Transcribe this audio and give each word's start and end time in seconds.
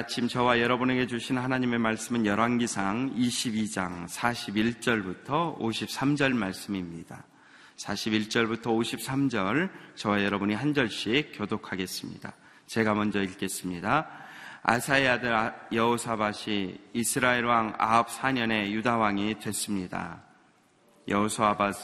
아침 0.00 0.28
저와 0.28 0.60
여러분에게 0.60 1.06
주신 1.06 1.36
하나님의 1.36 1.78
말씀은 1.78 2.24
열왕기상 2.24 3.16
22장 3.16 4.08
41절부터 4.08 5.58
53절 5.58 6.32
말씀입니다. 6.32 7.26
41절부터 7.76 8.62
53절 8.62 9.68
저와 9.96 10.24
여러분이 10.24 10.54
한 10.54 10.72
절씩 10.72 11.32
교독하겠습니다. 11.34 12.32
제가 12.66 12.94
먼저 12.94 13.20
읽겠습니다. 13.20 14.08
아사의 14.62 15.06
아들 15.06 15.34
아, 15.34 15.54
여호사밧이 15.70 16.78
이스라엘 16.94 17.44
왕 17.44 17.74
아합 17.76 18.08
4년에 18.08 18.70
유다 18.70 18.96
왕이 18.96 19.38
됐습니다. 19.40 20.22
여호사밧 21.08 21.74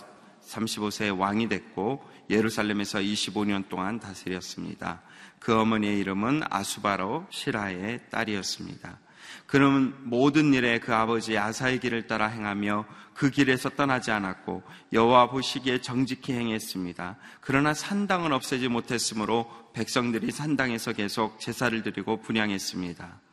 35세 0.43 1.19
왕이 1.19 1.51
됐고 1.51 2.03
예루살렘에서 2.31 2.99
25년 3.01 3.69
동안 3.69 4.01
다스렸습니다. 4.01 5.03
그 5.39 5.59
어머니의 5.59 5.99
이름은 5.99 6.43
아수바로 6.51 7.27
시라의 7.31 8.01
딸이었습니다. 8.11 8.99
그는 9.47 9.95
모든 10.03 10.53
일에 10.55 10.79
그 10.79 10.95
아버지 10.95 11.39
아사의 11.39 11.81
길을 11.81 12.07
따라 12.07 12.27
행하며 12.27 12.85
그 13.15 13.31
길에서 13.31 13.71
떠나지 13.71 14.11
않았고 14.11 14.63
여호와 14.93 15.31
보시기에 15.31 15.81
정직히 15.81 16.33
행했습니다. 16.33 17.17
그러나 17.41 17.73
산당은 17.73 18.33
없애지 18.33 18.69
못했으므로 18.69 19.51
백성들이 19.73 20.33
산당에서 20.33 20.93
계속 20.93 21.39
제사를 21.41 21.83
드리고 21.83 22.21
분양했습니다. 22.21 23.26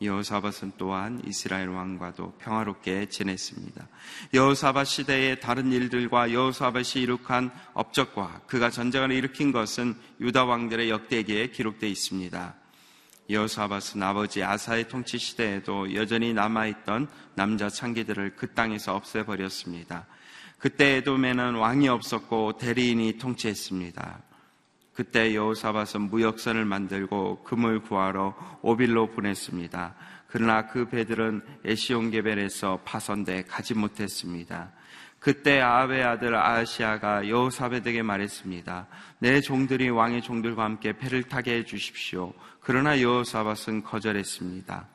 여호사밧은 0.00 0.72
또한 0.78 1.20
이스라엘 1.26 1.68
왕과도 1.68 2.34
평화롭게 2.38 3.08
지냈습니다. 3.08 3.88
여호사밧 4.32 4.86
시대의 4.86 5.40
다른 5.40 5.72
일들과 5.72 6.32
여호사밧이 6.32 7.02
이룩한 7.02 7.50
업적과 7.74 8.42
그가 8.46 8.70
전쟁을 8.70 9.12
일으킨 9.12 9.52
것은 9.52 9.96
유다 10.20 10.44
왕들의 10.44 10.90
역대기에 10.90 11.48
기록되어 11.48 11.90
있습니다. 11.90 12.54
여호사밧은 13.30 14.02
아버지 14.02 14.42
아사의 14.42 14.88
통치 14.88 15.18
시대에도 15.18 15.94
여전히 15.94 16.32
남아있던 16.32 17.08
남자 17.34 17.68
창기들을 17.68 18.36
그 18.36 18.54
땅에서 18.54 18.94
없애버렸습니다. 18.94 20.06
그때 20.58 20.96
에돔에는 20.96 21.54
왕이 21.54 21.88
없었고 21.88 22.56
대리인이 22.58 23.18
통치했습니다. 23.18 24.27
그때 24.98 25.32
여호사밧은 25.32 26.10
무역선을 26.10 26.64
만들고 26.64 27.44
금을 27.44 27.82
구하러 27.82 28.34
오빌로 28.62 29.12
보냈습니다. 29.12 29.94
그러나 30.26 30.66
그 30.66 30.88
배들은 30.88 31.40
에시온게벨에서 31.64 32.80
파손돼 32.84 33.44
가지 33.44 33.74
못했습니다. 33.74 34.72
그때 35.20 35.60
아합의 35.60 36.02
아들 36.02 36.34
아시아가 36.34 37.28
여호사벳에게 37.28 38.02
말했습니다. 38.02 38.88
내 39.20 39.40
종들이 39.40 39.88
왕의 39.88 40.22
종들과 40.22 40.64
함께 40.64 40.98
배를 40.98 41.22
타게 41.22 41.58
해 41.58 41.64
주십시오. 41.64 42.32
그러나 42.58 43.00
여호사밧은 43.00 43.84
거절했습니다. 43.84 44.88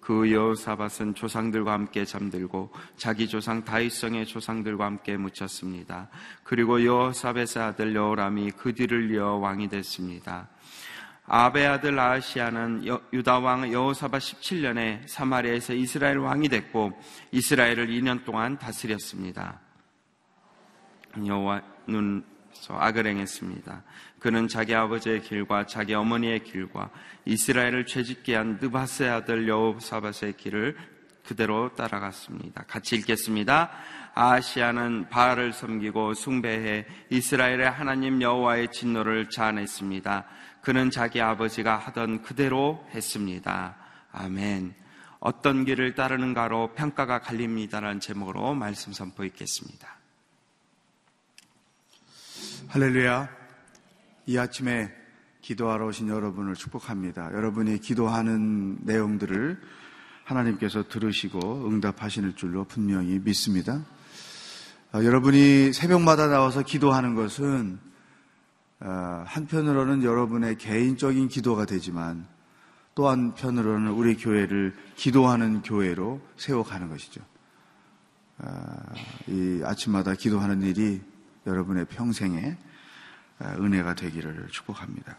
그 0.00 0.32
여호사밧은 0.32 1.14
조상들과 1.14 1.72
함께 1.72 2.04
잠들고 2.04 2.72
자기 2.96 3.28
조상 3.28 3.64
다윗성의 3.64 4.26
조상들과 4.26 4.84
함께 4.84 5.16
묻혔습니다. 5.16 6.08
그리고 6.42 6.84
여호사벳의 6.84 7.58
아들 7.58 7.94
여호람이 7.94 8.52
그 8.52 8.74
뒤를 8.74 9.10
이어 9.10 9.34
왕이 9.34 9.68
됐습니다. 9.68 10.48
아베 11.26 11.64
아들 11.64 11.96
아시아는 11.98 12.84
유다 13.12 13.38
왕 13.38 13.72
여호사밧 13.72 14.20
17년에 14.20 15.06
사마리아에서 15.06 15.74
이스라엘 15.74 16.18
왕이 16.18 16.48
됐고 16.48 16.92
이스라엘을 17.30 17.86
2년 17.86 18.24
동안 18.24 18.58
다스렸습니다. 18.58 19.60
여호와는 21.24 22.24
악을 22.68 23.06
행했습니다. 23.06 23.82
그는 24.20 24.46
자기 24.48 24.74
아버지의 24.74 25.22
길과 25.22 25.66
자기 25.66 25.94
어머니의 25.94 26.44
길과 26.44 26.90
이스라엘을 27.24 27.86
죄짓게 27.86 28.36
한 28.36 28.58
느바스의 28.60 29.10
아들 29.10 29.48
여호사밧의 29.48 30.36
길을 30.36 30.76
그대로 31.24 31.74
따라갔습니다. 31.74 32.64
같이 32.64 32.96
읽겠습니다. 32.96 33.70
아시아는 34.14 35.08
바알을 35.08 35.52
섬기고 35.52 36.14
숭배해 36.14 36.86
이스라엘의 37.10 37.70
하나님 37.70 38.20
여호와의 38.20 38.72
진노를 38.72 39.30
자아냈습니다. 39.30 40.26
그는 40.60 40.90
자기 40.90 41.20
아버지가 41.20 41.76
하던 41.76 42.22
그대로 42.22 42.86
했습니다. 42.90 43.76
아멘. 44.12 44.74
어떤 45.20 45.64
길을 45.64 45.94
따르는가로 45.94 46.74
평가가 46.74 47.20
갈립니다라는 47.20 48.00
제목으로 48.00 48.54
말씀 48.54 48.92
선포 48.92 49.24
있겠습니다. 49.24 49.96
할렐루야. 52.68 53.39
이 54.26 54.36
아침에 54.38 54.92
기도하러 55.40 55.86
오신 55.86 56.08
여러분을 56.08 56.54
축복합니다. 56.54 57.32
여러분이 57.32 57.78
기도하는 57.80 58.78
내용들을 58.82 59.60
하나님께서 60.24 60.88
들으시고 60.88 61.68
응답하시는 61.68 62.36
줄로 62.36 62.64
분명히 62.64 63.18
믿습니다. 63.18 63.84
어, 64.92 65.02
여러분이 65.02 65.72
새벽마다 65.72 66.26
나와서 66.26 66.62
기도하는 66.62 67.14
것은 67.14 67.78
어, 68.80 69.24
한편으로는 69.26 70.02
여러분의 70.02 70.58
개인적인 70.58 71.28
기도가 71.28 71.64
되지만 71.64 72.26
또 72.94 73.08
한편으로는 73.08 73.92
우리 73.92 74.16
교회를 74.16 74.74
기도하는 74.96 75.62
교회로 75.62 76.20
세워가는 76.36 76.88
것이죠. 76.88 77.22
어, 78.38 78.46
이 79.28 79.62
아침마다 79.64 80.14
기도하는 80.14 80.62
일이 80.62 81.00
여러분의 81.46 81.86
평생에 81.86 82.56
은혜가 83.40 83.94
되기를 83.94 84.48
축복합니다. 84.50 85.16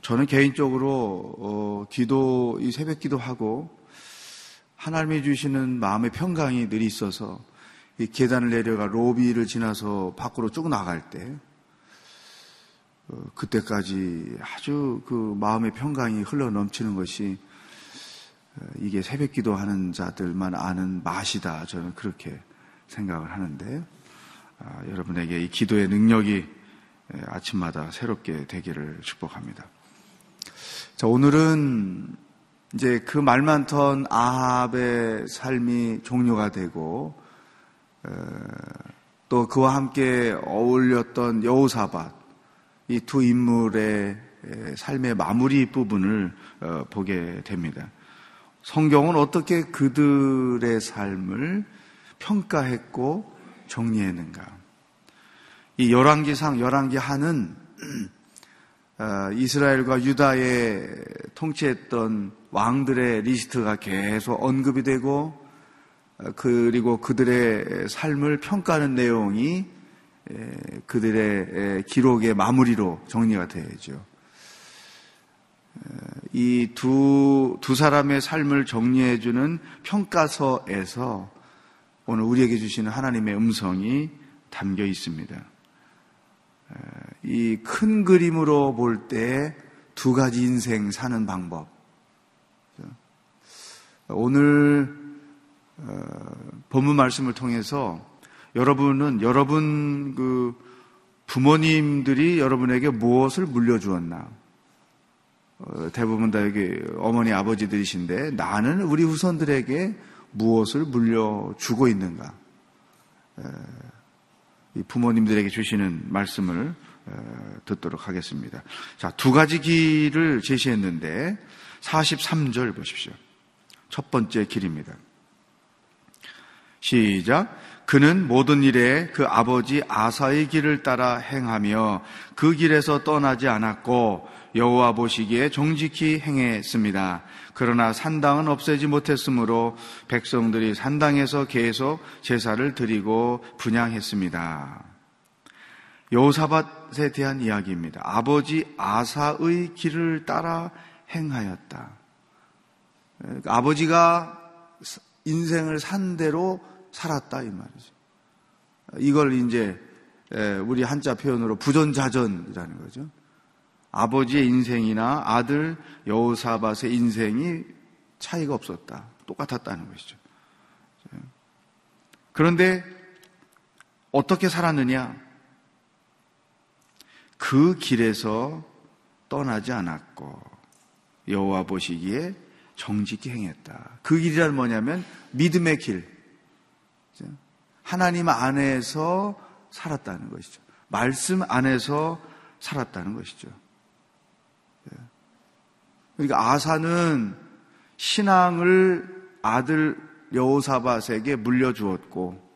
저는 0.00 0.26
개인적으로 0.26 1.34
어, 1.38 1.86
기도 1.90 2.58
이 2.60 2.72
새벽 2.72 2.98
기도하고 2.98 3.78
하나님이 4.76 5.22
주시는 5.22 5.78
마음의 5.78 6.10
평강이 6.10 6.68
늘 6.68 6.82
있어서 6.82 7.40
이 7.98 8.06
계단을 8.06 8.50
내려가 8.50 8.86
로비를 8.86 9.46
지나서 9.46 10.14
밖으로 10.16 10.50
쭉 10.50 10.68
나갈 10.68 11.08
때 11.10 11.36
어, 13.08 13.22
그때까지 13.34 14.38
아주 14.40 15.02
그 15.06 15.36
마음의 15.38 15.72
평강이 15.74 16.22
흘러 16.22 16.50
넘치는 16.50 16.96
것이 16.96 17.38
어, 18.56 18.66
이게 18.80 19.02
새벽 19.02 19.32
기도하는 19.32 19.92
자들만 19.92 20.56
아는 20.56 21.02
맛이다. 21.04 21.66
저는 21.66 21.94
그렇게 21.94 22.40
생각을 22.88 23.30
하는데 23.30 23.86
아, 24.58 24.82
여러분에게 24.88 25.40
이 25.42 25.48
기도의 25.48 25.88
능력이 25.88 26.61
아침마다 27.26 27.90
새롭게 27.90 28.46
되기를 28.46 28.98
축복합니다. 29.02 29.64
자, 30.96 31.06
오늘은 31.06 32.16
이제 32.74 33.00
그 33.00 33.18
말 33.18 33.42
많던 33.42 34.06
아합의 34.08 35.28
삶이 35.28 36.00
종료가 36.04 36.50
되고 36.50 37.14
또 39.28 39.48
그와 39.48 39.74
함께 39.74 40.36
어울렸던 40.44 41.44
여호사밧 41.44 42.20
이 42.88 43.00
두 43.00 43.22
인물의 43.22 44.16
삶의 44.76 45.14
마무리 45.14 45.70
부분을 45.70 46.32
어, 46.60 46.84
보게 46.90 47.42
됩니다. 47.44 47.90
성경은 48.64 49.14
어떻게 49.16 49.62
그들의 49.62 50.80
삶을 50.80 51.64
평가했고 52.18 53.32
정리했는가? 53.68 54.61
이 55.78 55.92
열왕기상 55.92 56.60
열왕기 56.60 56.98
하는 56.98 57.56
어, 58.98 59.32
이스라엘과 59.32 60.04
유다에 60.04 60.86
통치했던 61.34 62.32
왕들의 62.50 63.22
리스트가 63.22 63.76
계속 63.76 64.42
언급이 64.44 64.82
되고 64.82 65.34
어, 66.18 66.32
그리고 66.36 66.98
그들의 66.98 67.88
삶을 67.88 68.38
평가하는 68.38 68.94
내용이 68.94 69.66
그들의 70.86 71.82
기록의 71.84 72.34
마무리로 72.34 73.00
정리가 73.08 73.48
되어야죠. 73.48 74.04
어, 75.74 75.96
이두 76.32 77.56
두 77.60 77.74
사람의 77.74 78.20
삶을 78.20 78.66
정리해주는 78.66 79.58
평가서에서 79.82 81.30
오늘 82.04 82.24
우리에게 82.24 82.58
주시는 82.58 82.90
하나님의 82.90 83.34
음성이 83.34 84.10
담겨 84.50 84.84
있습니다. 84.84 85.51
이 87.24 87.58
큰 87.62 88.04
그림으로 88.04 88.74
볼 88.74 89.08
때 89.08 89.54
두 89.94 90.14
가지 90.14 90.42
인생 90.42 90.90
사는 90.90 91.26
방법. 91.26 91.68
오늘 94.08 94.94
어, 95.78 96.02
본문 96.70 96.96
말씀을 96.96 97.32
통해서 97.34 98.04
여러분은 98.54 99.22
여러분 99.22 100.14
그 100.14 100.54
부모님들이 101.26 102.38
여러분에게 102.38 102.90
무엇을 102.90 103.46
물려주었나? 103.46 104.28
어, 105.58 105.88
대부분 105.92 106.30
다 106.30 106.42
여기 106.44 106.74
어머니 106.98 107.32
아버지들이신데 107.32 108.32
나는 108.32 108.82
우리 108.82 109.02
후손들에게 109.04 109.96
무엇을 110.32 110.84
물려주고 110.84 111.88
있는가? 111.88 112.34
부모님들에게 114.88 115.48
주시는 115.48 116.06
말씀을 116.08 116.74
듣도록 117.64 118.08
하겠습니다. 118.08 118.62
자, 118.98 119.10
두 119.10 119.32
가지 119.32 119.60
길을 119.60 120.40
제시했는데, 120.42 121.38
43절 121.80 122.74
보십시오. 122.74 123.12
첫 123.88 124.10
번째 124.10 124.46
길입니다. 124.46 124.94
시작. 126.80 127.56
그는 127.86 128.26
모든 128.26 128.62
일에 128.62 129.08
그 129.08 129.26
아버지 129.26 129.82
아사의 129.86 130.48
길을 130.48 130.82
따라 130.82 131.18
행하며 131.18 132.02
그 132.34 132.52
길에서 132.52 133.04
떠나지 133.04 133.48
않았고 133.48 134.28
여호와 134.54 134.92
보시기에 134.92 135.50
정직히 135.50 136.18
행했습니다. 136.18 137.22
그러나 137.54 137.92
산당은 137.92 138.48
없애지 138.48 138.86
못했으므로 138.86 139.76
백성들이 140.08 140.74
산당에서 140.74 141.46
계속 141.46 142.00
제사를 142.22 142.74
드리고 142.74 143.44
분양했습니다. 143.58 144.91
여호사밧에 146.12 147.12
대한 147.12 147.40
이야기입니다. 147.40 148.00
아버지 148.04 148.72
아사의 148.76 149.74
길을 149.74 150.26
따라 150.26 150.70
행하였다. 151.10 151.90
아버지가 153.46 154.38
인생을 155.24 155.80
산 155.80 156.16
대로 156.16 156.60
살았다 156.92 157.42
이 157.42 157.50
말이죠. 157.50 157.92
이걸 158.98 159.32
이제 159.32 159.80
우리 160.66 160.82
한자 160.82 161.14
표현으로 161.14 161.56
부전자전이라는 161.56 162.82
거죠. 162.82 163.08
아버지의 163.90 164.46
인생이나 164.46 165.22
아들 165.24 165.76
여호사밧의 166.06 166.94
인생이 166.94 167.64
차이가 168.18 168.54
없었다. 168.54 169.06
똑같았다는 169.26 169.88
것이죠. 169.88 170.16
그런데 172.32 172.84
어떻게 174.10 174.48
살았느냐? 174.48 175.31
그 177.42 177.74
길에서 177.74 178.62
떠나지 179.28 179.72
않았고 179.72 180.40
여호와 181.26 181.64
보시기에 181.64 182.36
정직히 182.76 183.30
행했다. 183.30 183.98
그 184.02 184.16
길이란 184.16 184.54
뭐냐면 184.54 185.04
믿음의 185.32 185.78
길. 185.78 186.08
하나님 187.82 188.28
안에서 188.28 189.34
살았다는 189.72 190.30
것이죠. 190.30 190.62
말씀 190.86 191.42
안에서 191.42 192.22
살았다는 192.60 193.14
것이죠. 193.14 193.48
그러니까 196.16 196.52
아사는 196.52 197.36
신앙을 197.96 199.30
아들 199.42 200.00
여호사밧에게 200.32 201.34
물려주었고 201.34 202.51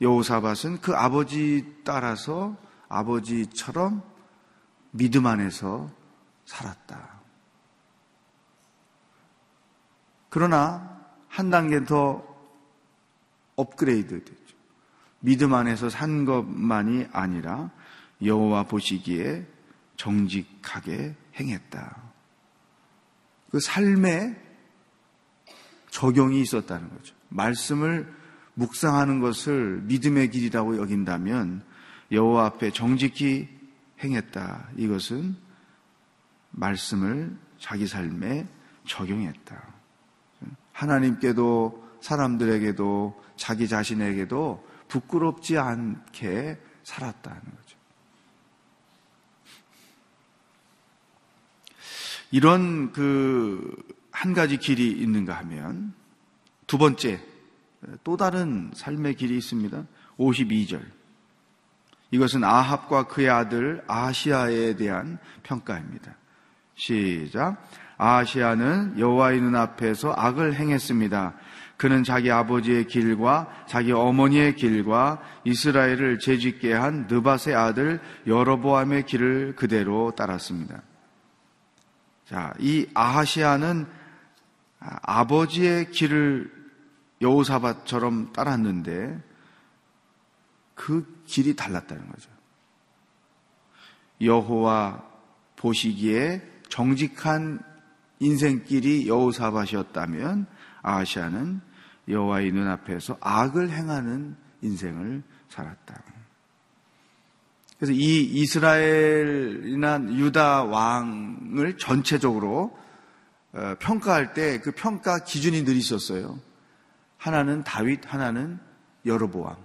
여호사밧은 0.00 0.80
그 0.80 0.94
아버지 0.94 1.76
따라서 1.84 2.56
아버지처럼 2.88 4.02
믿음 4.92 5.26
안에서 5.26 5.90
살았다. 6.46 7.18
그러나 10.30 10.98
한 11.28 11.50
단계 11.50 11.84
더 11.84 12.24
업그레이드 13.56 14.24
됐죠. 14.24 14.56
믿음 15.20 15.54
안에서 15.54 15.90
산 15.90 16.24
것만이 16.24 17.08
아니라 17.12 17.70
여호와 18.22 18.64
보시기에 18.64 19.46
정직하게 19.96 21.14
행했다. 21.34 21.96
그 23.50 23.60
삶에 23.60 24.40
적용이 25.90 26.40
있었다는 26.40 26.88
거죠. 26.90 27.14
말씀을 27.28 28.14
묵상하는 28.58 29.20
것을 29.20 29.82
믿음의 29.84 30.30
길이라고 30.30 30.78
여긴다면 30.78 31.62
여호와 32.10 32.46
앞에 32.46 32.70
정직히 32.70 33.48
행했다. 34.02 34.70
이것은 34.76 35.36
말씀을 36.50 37.36
자기 37.58 37.86
삶에 37.86 38.46
적용했다. 38.86 39.74
하나님께도 40.72 41.98
사람들에게도 42.00 43.22
자기 43.36 43.68
자신에게도 43.68 44.66
부끄럽지 44.88 45.58
않게 45.58 46.58
살았다는 46.84 47.40
거죠. 47.40 47.78
이런 52.30 52.92
그 52.92 53.98
한 54.18 54.34
가지 54.34 54.56
길이 54.56 54.90
있는가 54.90 55.32
하면 55.38 55.94
두 56.66 56.76
번째 56.76 57.22
또 58.04 58.16
다른 58.16 58.70
삶의 58.74 59.14
길이 59.14 59.36
있습니다. 59.38 59.84
52절. 60.18 60.80
이것은 62.10 62.42
아합과 62.42 63.06
그의 63.06 63.28
아들 63.28 63.82
아시아에 63.86 64.76
대한 64.76 65.18
평가입니다. 65.42 66.14
시작. 66.74 67.62
아시아는 67.96 68.98
여호와의 68.98 69.40
눈앞에서 69.40 70.14
악을 70.16 70.54
행했습니다. 70.54 71.34
그는 71.76 72.02
자기 72.02 72.30
아버지의 72.30 72.86
길과 72.86 73.64
자기 73.68 73.92
어머니의 73.92 74.56
길과 74.56 75.20
이스라엘을 75.44 76.18
재짓게 76.18 76.72
한 76.72 77.06
느밧의 77.08 77.54
아들 77.54 78.00
여로보암의 78.26 79.06
길을 79.06 79.54
그대로 79.54 80.12
따랐습니다. 80.12 80.82
자, 82.26 82.52
이 82.58 82.86
아하시아는 82.94 83.86
아버지의 84.80 85.90
길을 85.90 86.57
여호사밧처럼 87.20 88.32
따랐는데 88.32 89.20
그 90.74 91.22
길이 91.26 91.56
달랐다는 91.56 92.08
거죠. 92.08 92.30
여호와 94.20 95.04
보시기에 95.56 96.42
정직한 96.68 97.60
인생길이 98.20 99.08
여호사밧이었다면 99.08 100.46
아시아는 100.82 101.60
여호와의 102.08 102.52
눈앞에서 102.52 103.16
악을 103.20 103.70
행하는 103.70 104.36
인생을 104.62 105.22
살았다. 105.48 106.02
그래서 107.78 107.92
이 107.92 108.24
이스라엘이나 108.24 110.02
유다 110.14 110.64
왕을 110.64 111.78
전체적으로 111.78 112.76
어, 113.52 113.74
평가할 113.78 114.34
때 114.34 114.60
그 114.60 114.72
평가 114.72 115.20
기준이 115.20 115.64
늘 115.64 115.76
있었어요. 115.76 116.38
하나는 117.18 117.62
다윗, 117.64 118.00
하나는 118.06 118.58
여로보암. 119.04 119.56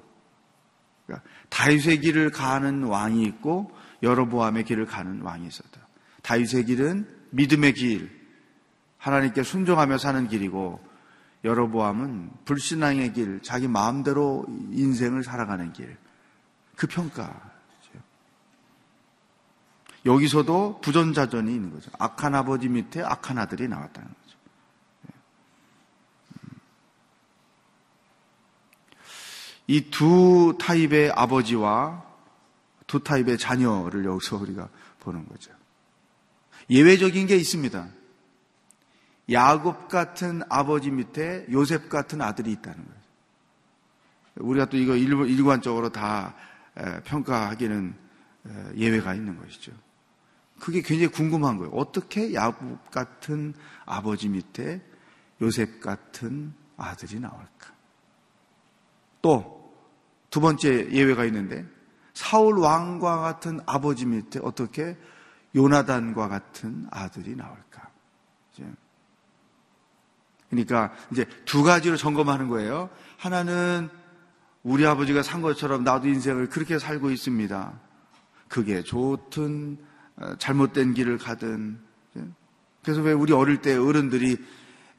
그러니까 1.05 1.29
다윗의 1.49 2.01
길을 2.01 2.31
가는 2.31 2.83
왕이 2.83 3.23
있고 3.23 3.71
여로보암의 4.01 4.65
길을 4.65 4.85
가는 4.85 5.21
왕이 5.21 5.47
있었다. 5.47 5.87
다윗의 6.23 6.65
길은 6.65 7.07
믿음의 7.31 7.73
길, 7.73 8.09
하나님께 8.97 9.43
순종하며 9.43 9.97
사는 9.97 10.27
길이고 10.27 10.79
여로보암은 11.43 12.31
불신앙의 12.45 13.13
길, 13.13 13.41
자기 13.41 13.67
마음대로 13.67 14.45
인생을 14.71 15.23
살아가는 15.23 15.71
길. 15.73 15.97
그 16.75 16.87
평가. 16.87 17.53
여기서도 20.05 20.81
부전자전이 20.81 21.53
있는 21.53 21.71
거죠. 21.71 21.89
악한 21.97 22.35
아버지 22.35 22.67
밑에 22.67 23.01
악한 23.01 23.37
아들이 23.37 23.67
나왔다는. 23.67 24.09
음. 24.09 24.22
이 29.67 29.89
두 29.89 30.57
타입의 30.59 31.11
아버지와 31.11 32.03
두 32.87 33.03
타입의 33.03 33.37
자녀를 33.37 34.05
여기서 34.05 34.37
우리가 34.37 34.69
보는 34.99 35.27
거죠. 35.27 35.51
예외적인 36.69 37.27
게 37.27 37.35
있습니다. 37.35 37.87
야곱 39.31 39.87
같은 39.87 40.41
아버지 40.49 40.91
밑에 40.91 41.45
요셉 41.51 41.89
같은 41.89 42.21
아들이 42.21 42.51
있다는 42.51 42.83
거예요. 42.83 43.03
우리가 44.35 44.65
또 44.65 44.77
이거 44.77 44.95
일관적으로 44.95 45.89
다 45.89 46.35
평가하기는 47.05 47.95
예외가 48.75 49.13
있는 49.13 49.37
것이죠. 49.37 49.71
그게 50.59 50.81
굉장히 50.81 51.07
궁금한 51.11 51.57
거예요. 51.57 51.71
어떻게 51.73 52.33
야곱 52.33 52.91
같은 52.91 53.53
아버지 53.85 54.27
밑에 54.27 54.81
요셉 55.41 55.79
같은 55.79 56.53
아들이 56.75 57.19
나올까? 57.19 57.73
또 59.23 59.53
두 60.33 60.41
번째 60.41 60.89
예외가 60.89 61.25
있는데 61.25 61.63
사울 62.15 62.57
왕과 62.57 63.17
같은 63.17 63.59
아버지 63.67 64.07
밑에 64.07 64.39
어떻게 64.41 64.97
요나단과 65.55 66.27
같은 66.27 66.87
아들이 66.89 67.35
나올까? 67.35 67.87
그러니까 70.49 70.91
이제 71.11 71.27
두 71.45 71.61
가지로 71.61 71.97
점검하는 71.97 72.47
거예요. 72.47 72.89
하나는 73.19 73.91
우리 74.63 74.87
아버지가 74.87 75.21
산 75.21 75.43
것처럼 75.43 75.83
나도 75.83 76.07
인생을 76.07 76.49
그렇게 76.49 76.79
살고 76.79 77.11
있습니다. 77.11 77.79
그게 78.47 78.81
좋든 78.81 79.77
어, 80.15 80.35
잘못된 80.39 80.95
길을 80.95 81.19
가든. 81.19 81.79
그래서 82.81 83.01
왜 83.01 83.13
우리 83.13 83.33
어릴 83.33 83.61
때 83.61 83.75
어른들이 83.75 84.43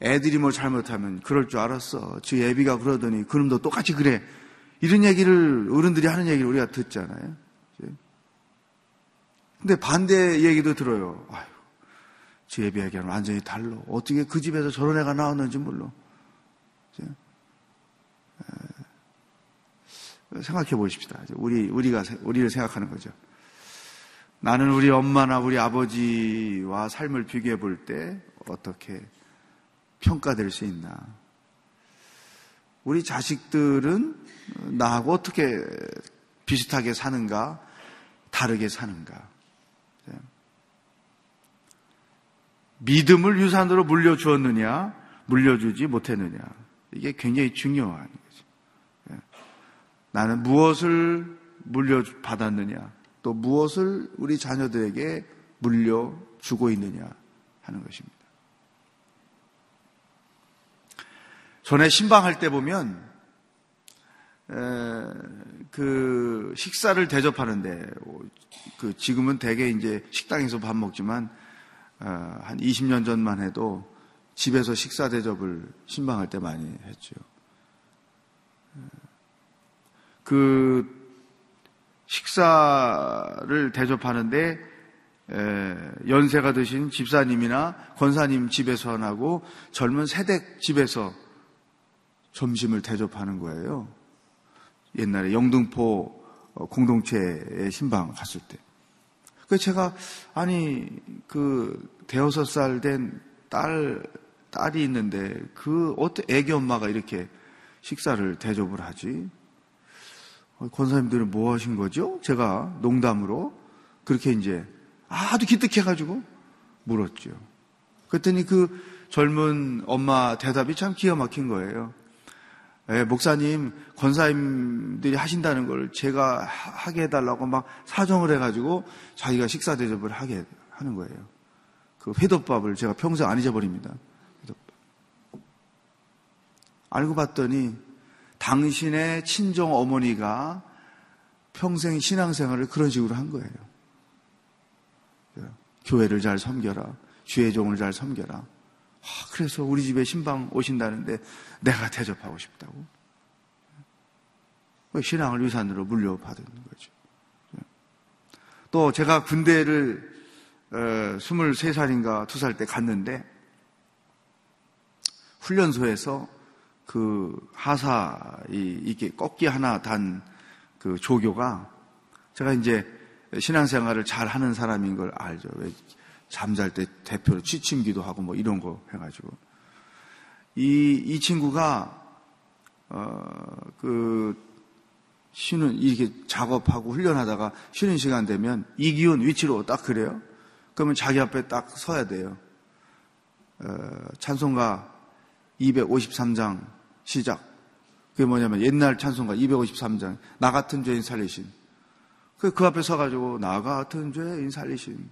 애들이 0.05 0.37
뭐 0.37 0.51
잘못하면 0.51 1.19
그럴 1.21 1.47
줄 1.47 1.59
알았어. 1.59 2.19
지 2.21 2.43
애비가 2.43 2.77
그러더니 2.77 3.27
그놈도 3.27 3.57
똑같이 3.59 3.93
그래. 3.93 4.21
이런 4.79 5.03
얘기를 5.03 5.67
어른들이 5.71 6.05
하는 6.07 6.27
얘기를 6.27 6.45
우리가 6.47 6.67
듣잖아요. 6.67 7.35
근데 9.59 9.75
반대 9.79 10.41
얘기도 10.41 10.75
들어요. 10.75 11.25
아유, 11.31 11.45
제 12.47 12.63
예배하기는 12.65 13.05
완전히 13.05 13.41
달로. 13.41 13.83
어떻게 13.87 14.23
그 14.23 14.39
집에서 14.39 14.69
저런 14.69 14.99
애가 14.99 15.15
나왔는지 15.15 15.57
몰라. 15.57 15.91
생각해 20.41 20.71
보십시다. 20.71 21.19
우리, 21.35 21.67
우리가, 21.69 22.03
우리를 22.21 22.49
생각하는 22.49 22.91
거죠. 22.91 23.09
나는 24.39 24.69
우리 24.69 24.89
엄마나 24.91 25.39
우리 25.39 25.57
아버지와 25.57 26.89
삶을 26.89 27.25
비교해 27.25 27.55
볼 27.57 27.85
때 27.85 28.21
어떻게 28.47 29.01
평가될 30.05 30.51
수 30.51 30.65
있나. 30.65 30.95
우리 32.83 33.03
자식들은 33.03 34.15
나하고 34.77 35.11
어떻게 35.11 35.43
비슷하게 36.45 36.93
사는가, 36.93 37.59
다르게 38.29 38.69
사는가. 38.69 39.35
믿음을 42.79 43.39
유산으로 43.39 43.83
물려주었느냐, 43.85 44.93
물려주지 45.25 45.87
못했느냐. 45.87 46.39
이게 46.93 47.13
굉장히 47.13 47.53
중요한 47.53 48.01
거죠. 48.01 48.45
예. 49.11 49.19
나는 50.11 50.43
무엇을 50.43 51.37
물려받았느냐, 51.63 52.91
또 53.23 53.33
무엇을 53.33 54.11
우리 54.17 54.37
자녀들에게 54.37 55.25
물려주고 55.59 56.69
있느냐 56.71 57.09
하는 57.61 57.83
것입니다. 57.83 58.14
전에 61.65 61.89
신방할 61.89 62.37
때 62.37 62.49
보면, 62.49 63.03
에, 64.51 64.55
그 65.71 66.53
식사를 66.55 67.07
대접하는데, 67.07 67.87
그 68.77 68.95
지금은 68.95 69.39
대개 69.39 69.69
이제 69.69 70.05
식당에서 70.11 70.59
밥 70.59 70.75
먹지만, 70.75 71.29
어, 71.99 72.05
한 72.05 72.57
20년 72.59 73.03
전만 73.03 73.41
해도 73.41 73.83
집에서 74.35 74.75
식사 74.75 75.09
대접을 75.09 75.67
신방할 75.87 76.29
때 76.29 76.37
많이 76.37 76.71
했죠. 76.83 77.15
그 80.23 80.85
식사를 82.05 83.71
대접하는데 83.71 84.59
연세가 86.07 86.53
드신 86.53 86.91
집사님이나 86.91 87.75
권사님 87.97 88.49
집에서 88.49 88.97
하고 88.97 89.43
젊은 89.71 90.05
세댁 90.05 90.59
집에서 90.59 91.13
점심을 92.35 92.81
대접하는 92.81 93.39
거예요. 93.39 93.87
옛날에 94.97 95.33
영등포 95.33 96.23
공동체의 96.69 97.71
신방 97.71 98.13
갔을 98.13 98.41
때. 98.47 98.57
그 99.47 99.57
제가 99.57 99.93
아니 100.33 100.87
그 101.27 101.89
대여섯 102.07 102.47
살 102.47 102.81
된 102.81 103.25
딸 103.49 104.03
딸이 104.51 104.83
있는데 104.83 105.41
그 105.53 105.93
어떤 105.97 106.25
애기 106.29 106.51
엄마가 106.51 106.89
이렇게 106.89 107.29
식사를 107.81 108.35
대접을 108.37 108.81
하지? 108.81 109.29
어, 110.57 110.67
권사님들은 110.69 111.31
뭐 111.31 111.53
하신 111.53 111.75
거죠? 111.75 112.19
제가 112.21 112.79
농담으로 112.81 113.53
그렇게 114.03 114.31
이제 114.31 114.65
아주 115.07 115.45
기특해가지고 115.45 116.21
물었죠. 116.83 117.31
그랬더니 118.09 118.45
그 118.45 118.81
젊은 119.09 119.83
엄마 119.87 120.37
대답이 120.37 120.75
참 120.75 120.93
기가 120.95 121.15
막힌 121.15 121.47
거예요. 121.47 121.93
예, 122.89 123.03
목사님, 123.03 123.73
권사님들이 123.97 125.15
하신다는 125.15 125.67
걸 125.67 125.91
제가 125.91 126.45
하게 126.45 127.03
해달라고 127.03 127.47
막 127.47 127.65
사정을 127.85 128.31
해가지고 128.31 128.83
자기가 129.15 129.47
식사 129.47 129.75
대접을 129.75 130.11
하게 130.11 130.45
하는 130.69 130.95
거예요. 130.95 131.27
그 131.99 132.13
회덮밥을 132.19 132.75
제가 132.75 132.93
평생 132.93 133.27
안 133.27 133.39
잊어버립니다. 133.39 133.91
회덮밥. 134.43 134.75
알고 136.91 137.15
봤더니 137.15 137.75
당신의 138.37 139.25
친정 139.25 139.73
어머니가 139.73 140.61
평생 141.53 141.99
신앙생활을 141.99 142.67
그런 142.67 142.89
식으로 142.91 143.15
한 143.15 143.31
거예요. 143.31 143.49
교회를 145.85 146.19
잘 146.19 146.37
섬겨라. 146.37 146.95
주의 147.23 147.51
종을 147.53 147.77
잘 147.77 147.93
섬겨라. 147.93 148.43
아, 149.05 149.27
그래서 149.31 149.63
우리 149.63 149.83
집에 149.83 150.03
신방 150.03 150.49
오신다는데 150.51 151.17
내가 151.61 151.89
대접하고 151.89 152.37
싶다고. 152.37 152.85
신앙을 155.01 155.43
유산으로 155.43 155.85
물려받은 155.85 156.45
거죠. 156.69 156.91
또 158.71 158.91
제가 158.91 159.23
군대를 159.23 160.15
23살인가 160.71 162.27
2살 162.27 162.57
때 162.57 162.65
갔는데 162.65 163.23
훈련소에서 165.41 166.27
그 166.85 167.35
하사 167.53 168.39
이게 168.49 169.09
꺾기 169.09 169.47
하나 169.47 169.81
단 169.81 170.35
그 170.85 170.99
조교가 170.99 171.67
제가 172.35 172.53
이제 172.53 172.85
신앙생활을 173.39 174.05
잘 174.05 174.27
하는 174.27 174.53
사람인 174.53 174.95
걸 174.95 175.11
알죠. 175.15 175.49
잠잘 176.29 176.73
때 176.73 176.85
대표로 177.03 177.41
취침기도 177.41 178.01
하고 178.01 178.21
뭐 178.21 178.35
이런 178.35 178.59
거 178.59 178.81
해가지고 178.93 179.29
이, 180.55 181.03
이 181.05 181.19
친구가 181.19 182.03
어, 182.89 183.55
그 183.77 184.35
쉬는 185.33 185.73
이렇게 185.79 186.13
작업하고 186.27 186.93
훈련하다가 186.93 187.51
쉬는 187.73 187.97
시간 187.97 188.25
되면 188.25 188.65
이기훈 188.77 189.21
위치로 189.21 189.65
딱 189.65 189.83
그래요. 189.83 190.21
그러면 190.73 190.95
자기 190.95 191.19
앞에 191.19 191.47
딱 191.47 191.69
서야 191.69 192.07
돼요. 192.07 192.37
어, 193.59 193.67
찬송가 194.19 194.93
253장 195.59 196.65
시작. 197.03 197.43
그게 198.11 198.25
뭐냐면 198.25 198.61
옛날 198.61 198.97
찬송가 198.97 199.35
253장 199.35 200.17
나 200.37 200.51
같은 200.51 200.83
죄인 200.83 201.01
살리신. 201.01 201.45
그, 202.37 202.53
그 202.53 202.65
앞에 202.65 202.81
서가지고 202.81 203.39
나 203.39 203.61
같은 203.61 204.13
죄인 204.13 204.49
살리신. 204.49 205.09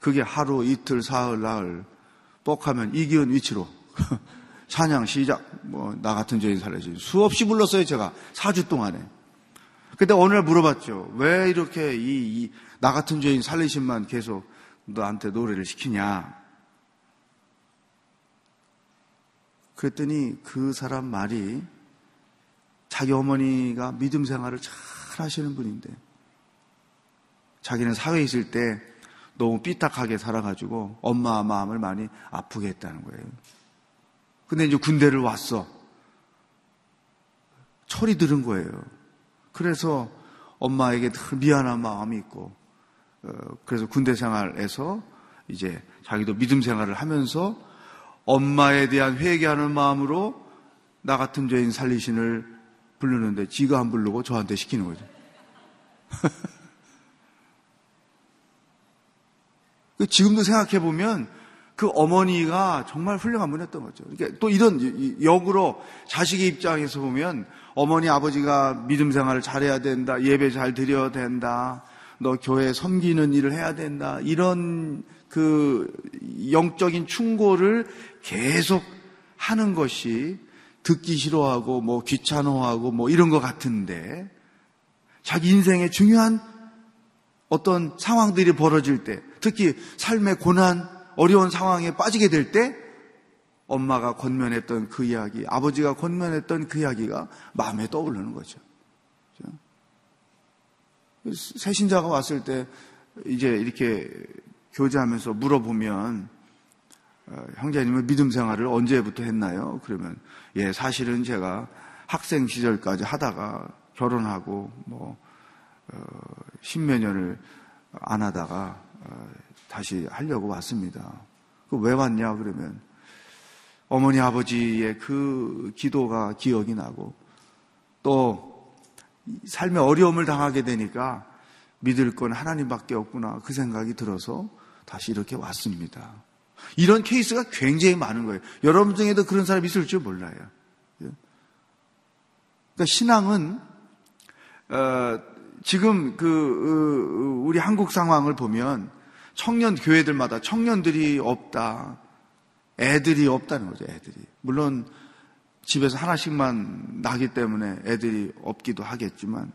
그게 0.00 0.22
하루, 0.22 0.64
이틀, 0.64 1.02
사흘, 1.02 1.40
나흘 1.42 1.84
뻑하면 2.42 2.94
이기은 2.94 3.30
위치로 3.30 3.68
찬양 4.68 5.04
시작. 5.06 5.44
뭐 5.62 5.94
나 6.00 6.14
같은 6.14 6.40
죄인 6.40 6.58
살려지 6.58 6.94
수없이 6.98 7.44
불렀어요 7.44 7.84
제가 7.84 8.12
4주 8.32 8.68
동안에. 8.68 8.98
근데 9.98 10.14
오늘 10.14 10.42
물어봤죠. 10.42 11.12
왜 11.16 11.50
이렇게 11.50 11.94
이나 11.94 12.92
같은 12.92 13.20
죄인 13.20 13.42
살리신만 13.42 14.06
계속 14.06 14.48
너한테 14.86 15.30
노래를 15.30 15.64
시키냐? 15.66 16.40
그랬더니 19.74 20.42
그 20.42 20.72
사람 20.72 21.04
말이 21.06 21.62
자기 22.88 23.12
어머니가 23.12 23.92
믿음 23.92 24.24
생활을 24.24 24.58
잘 24.60 24.72
하시는 25.18 25.54
분인데 25.54 25.90
자기는 27.62 27.92
사회에 27.94 28.22
있을 28.22 28.50
때 28.50 28.80
너무 29.40 29.62
삐딱하게 29.62 30.18
살아가지고 30.18 30.98
엄마 31.00 31.42
마음을 31.42 31.78
많이 31.78 32.08
아프게 32.30 32.68
했다는 32.68 33.04
거예요. 33.04 33.24
근데 34.46 34.66
이제 34.66 34.76
군대를 34.76 35.20
왔어. 35.20 35.66
철이 37.86 38.18
들은 38.18 38.42
거예요. 38.42 38.68
그래서 39.52 40.10
엄마에게 40.58 41.10
늘 41.10 41.38
미안한 41.38 41.80
마음이 41.80 42.18
있고, 42.18 42.52
어, 43.22 43.30
그래서 43.64 43.86
군대 43.86 44.14
생활에서 44.14 45.02
이제 45.48 45.82
자기도 46.04 46.34
믿음 46.34 46.60
생활을 46.60 46.92
하면서 46.92 47.56
엄마에 48.26 48.90
대한 48.90 49.16
회개하는 49.16 49.72
마음으로 49.72 50.38
나 51.00 51.16
같은 51.16 51.48
죄인 51.48 51.70
살리신을 51.70 52.44
부르는데 52.98 53.48
지가 53.48 53.80
안 53.80 53.90
부르고 53.90 54.22
저한테 54.22 54.54
시키는 54.54 54.84
거죠. 54.84 55.02
그 59.89 59.89
지금도 60.06 60.42
생각해 60.42 60.80
보면 60.80 61.28
그 61.76 61.88
어머니가 61.94 62.86
정말 62.88 63.16
훌륭한 63.16 63.50
분이었던 63.50 63.82
거죠. 63.82 64.04
그러니까 64.04 64.38
또 64.38 64.50
이런 64.50 65.22
역으로 65.22 65.80
자식의 66.08 66.46
입장에서 66.46 67.00
보면 67.00 67.46
어머니 67.74 68.08
아버지가 68.08 68.84
믿음 68.86 69.12
생활을 69.12 69.40
잘해야 69.40 69.78
된다, 69.78 70.22
예배 70.22 70.50
잘 70.50 70.74
드려야 70.74 71.10
된다, 71.10 71.84
너 72.18 72.36
교회 72.36 72.72
섬기는 72.72 73.32
일을 73.32 73.52
해야 73.52 73.74
된다 73.74 74.18
이런 74.22 75.02
그 75.28 75.90
영적인 76.50 77.06
충고를 77.06 77.86
계속 78.22 78.82
하는 79.36 79.74
것이 79.74 80.38
듣기 80.82 81.16
싫어하고 81.16 81.80
뭐 81.80 82.02
귀찮아하고 82.02 82.92
뭐 82.92 83.08
이런 83.08 83.30
것 83.30 83.40
같은데 83.40 84.30
자기 85.22 85.50
인생의 85.50 85.90
중요한 85.90 86.40
어떤 87.48 87.94
상황들이 87.98 88.52
벌어질 88.52 89.04
때, 89.04 89.22
특히 89.40 89.76
삶의 89.96 90.36
고난, 90.36 90.88
어려운 91.16 91.50
상황에 91.50 91.96
빠지게 91.96 92.28
될 92.28 92.52
때, 92.52 92.76
엄마가 93.66 94.16
권면했던 94.16 94.88
그 94.88 95.04
이야기, 95.04 95.44
아버지가 95.46 95.94
권면했던 95.94 96.68
그 96.68 96.80
이야기가 96.80 97.28
마음에 97.52 97.86
떠오르는 97.88 98.34
거죠. 98.34 98.58
새 101.34 101.72
신자가 101.72 102.08
왔을 102.08 102.44
때, 102.44 102.66
이제 103.26 103.48
이렇게 103.48 104.10
교제하면서 104.72 105.34
물어보면, 105.34 106.28
어, 107.30 107.46
형제님은 107.56 108.06
믿음 108.06 108.30
생활을 108.30 108.66
언제부터 108.66 109.22
했나요? 109.22 109.80
그러면 109.84 110.18
예 110.56 110.72
사실은 110.72 111.22
제가 111.22 111.68
학생 112.06 112.48
시절까지 112.48 113.04
하다가 113.04 113.68
결혼하고 113.94 114.70
뭐 114.86 115.16
어, 115.92 116.00
십몇 116.60 117.00
년을 117.00 117.38
안 118.00 118.22
하다가 118.22 118.82
어, 118.82 118.89
다시 119.68 120.06
하려고 120.10 120.48
왔습니다. 120.48 121.20
그왜 121.70 121.92
왔냐 121.92 122.34
그러면 122.36 122.80
어머니 123.88 124.20
아버지의 124.20 124.98
그 124.98 125.72
기도가 125.76 126.34
기억이 126.34 126.74
나고 126.74 127.14
또 128.02 128.74
삶의 129.46 129.82
어려움을 129.82 130.24
당하게 130.24 130.62
되니까 130.62 131.26
믿을 131.80 132.14
건 132.14 132.32
하나님밖에 132.32 132.94
없구나 132.94 133.40
그 133.44 133.52
생각이 133.52 133.94
들어서 133.94 134.48
다시 134.84 135.12
이렇게 135.12 135.36
왔습니다. 135.36 136.12
이런 136.76 137.02
케이스가 137.02 137.44
굉장히 137.50 137.96
많은 137.96 138.26
거예요. 138.26 138.40
여러분 138.64 138.94
중에도 138.94 139.24
그런 139.24 139.44
사람이 139.44 139.66
있을 139.66 139.86
줄 139.86 140.00
몰라요. 140.00 140.34
예. 141.02 141.10
그러니까 142.74 142.84
신앙은 142.86 143.60
어, 144.68 145.20
지금 145.62 146.16
그 146.16 146.26
어, 146.26 147.46
우리 147.46 147.58
한국 147.58 147.92
상황을 147.92 148.34
보면 148.34 148.90
청년 149.34 149.74
교회들마다 149.74 150.40
청년들이 150.40 151.18
없다. 151.18 151.98
애들이 152.78 153.26
없다는 153.26 153.68
거죠, 153.68 153.84
애들이. 153.84 154.14
물론 154.40 154.86
집에서 155.62 155.98
하나씩만 155.98 157.02
나기 157.02 157.28
때문에 157.28 157.80
애들이 157.84 158.32
없기도 158.42 158.82
하겠지만 158.82 159.52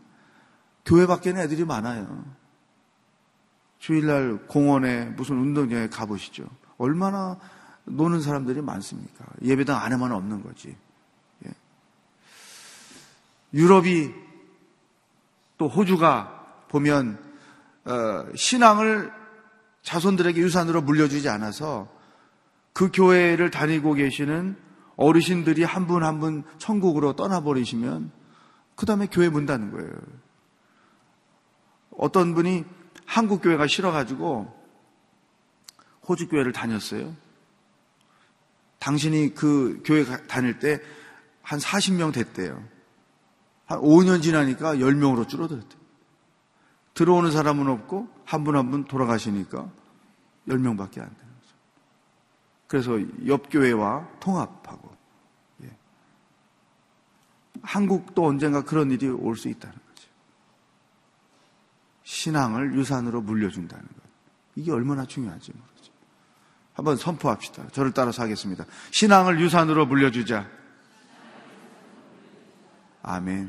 교회 0.84 1.06
밖에는 1.06 1.40
애들이 1.42 1.64
많아요. 1.64 2.24
주일날 3.78 4.46
공원에 4.46 5.04
무슨 5.04 5.38
운동장에 5.38 5.88
가보시죠. 5.88 6.48
얼마나 6.78 7.38
노는 7.84 8.20
사람들이 8.20 8.62
많습니까? 8.62 9.24
예배당 9.42 9.80
안에만 9.80 10.12
없는 10.12 10.42
거지. 10.42 10.76
예. 11.46 11.50
유럽이 13.52 14.12
또 15.58 15.68
호주가 15.68 16.64
보면 16.68 17.18
어, 17.84 18.26
신앙을 18.34 19.12
자손들에게 19.82 20.40
유산으로 20.40 20.82
물려주지 20.82 21.28
않아서 21.28 21.88
그 22.72 22.90
교회를 22.92 23.50
다니고 23.50 23.94
계시는 23.94 24.56
어르신들이 24.96 25.62
한 25.62 25.86
분 25.86 26.02
한 26.02 26.18
분 26.20 26.42
천국으로 26.58 27.14
떠나버리시면 27.14 28.10
그 28.74 28.86
다음에 28.86 29.06
교회 29.06 29.28
문 29.28 29.46
닫는 29.46 29.70
거예요. 29.70 29.92
어떤 31.96 32.34
분이 32.34 32.64
한국 33.06 33.42
교회가 33.42 33.66
싫어가지고 33.66 34.52
호주 36.08 36.28
교회를 36.28 36.52
다녔어요. 36.52 37.14
당신이 38.78 39.34
그 39.34 39.80
교회 39.84 40.04
다닐 40.04 40.58
때 40.58 40.80
한 41.46 41.60
40명 41.60 42.12
됐대요. 42.12 42.60
한 43.66 43.80
5년 43.80 44.22
지나니까 44.22 44.76
10명으로 44.76 45.28
줄어들었대요. 45.28 45.80
들어오는 46.94 47.30
사람은 47.30 47.68
없고 47.68 48.08
한분 48.24 48.56
한 48.56 48.70
분 48.70 48.84
돌아가시니까 48.84 49.68
10명 50.48 50.78
밖에 50.78 51.00
안 51.00 51.08
되는 51.08 51.32
거죠. 51.40 51.54
그래서 52.68 53.26
옆 53.26 53.50
교회와 53.50 54.08
통합하고 54.20 54.96
예. 55.64 55.70
한국도 57.62 58.24
언젠가 58.24 58.62
그런 58.64 58.90
일이 58.90 59.08
올 59.08 59.36
수 59.36 59.48
있다는 59.48 59.74
거죠. 59.74 60.08
신앙을 62.04 62.74
유산으로 62.74 63.20
물려준다는 63.20 63.84
것. 63.84 63.94
이게 64.54 64.70
얼마나 64.72 65.04
중요한지 65.04 65.52
모르죠. 65.52 65.92
한번 66.72 66.96
선포합시다. 66.96 67.68
저를 67.72 67.92
따라서 67.92 68.22
하겠습니다. 68.22 68.64
신앙을 68.90 69.40
유산으로 69.40 69.86
물려주자. 69.86 70.46
아멘. 73.06 73.48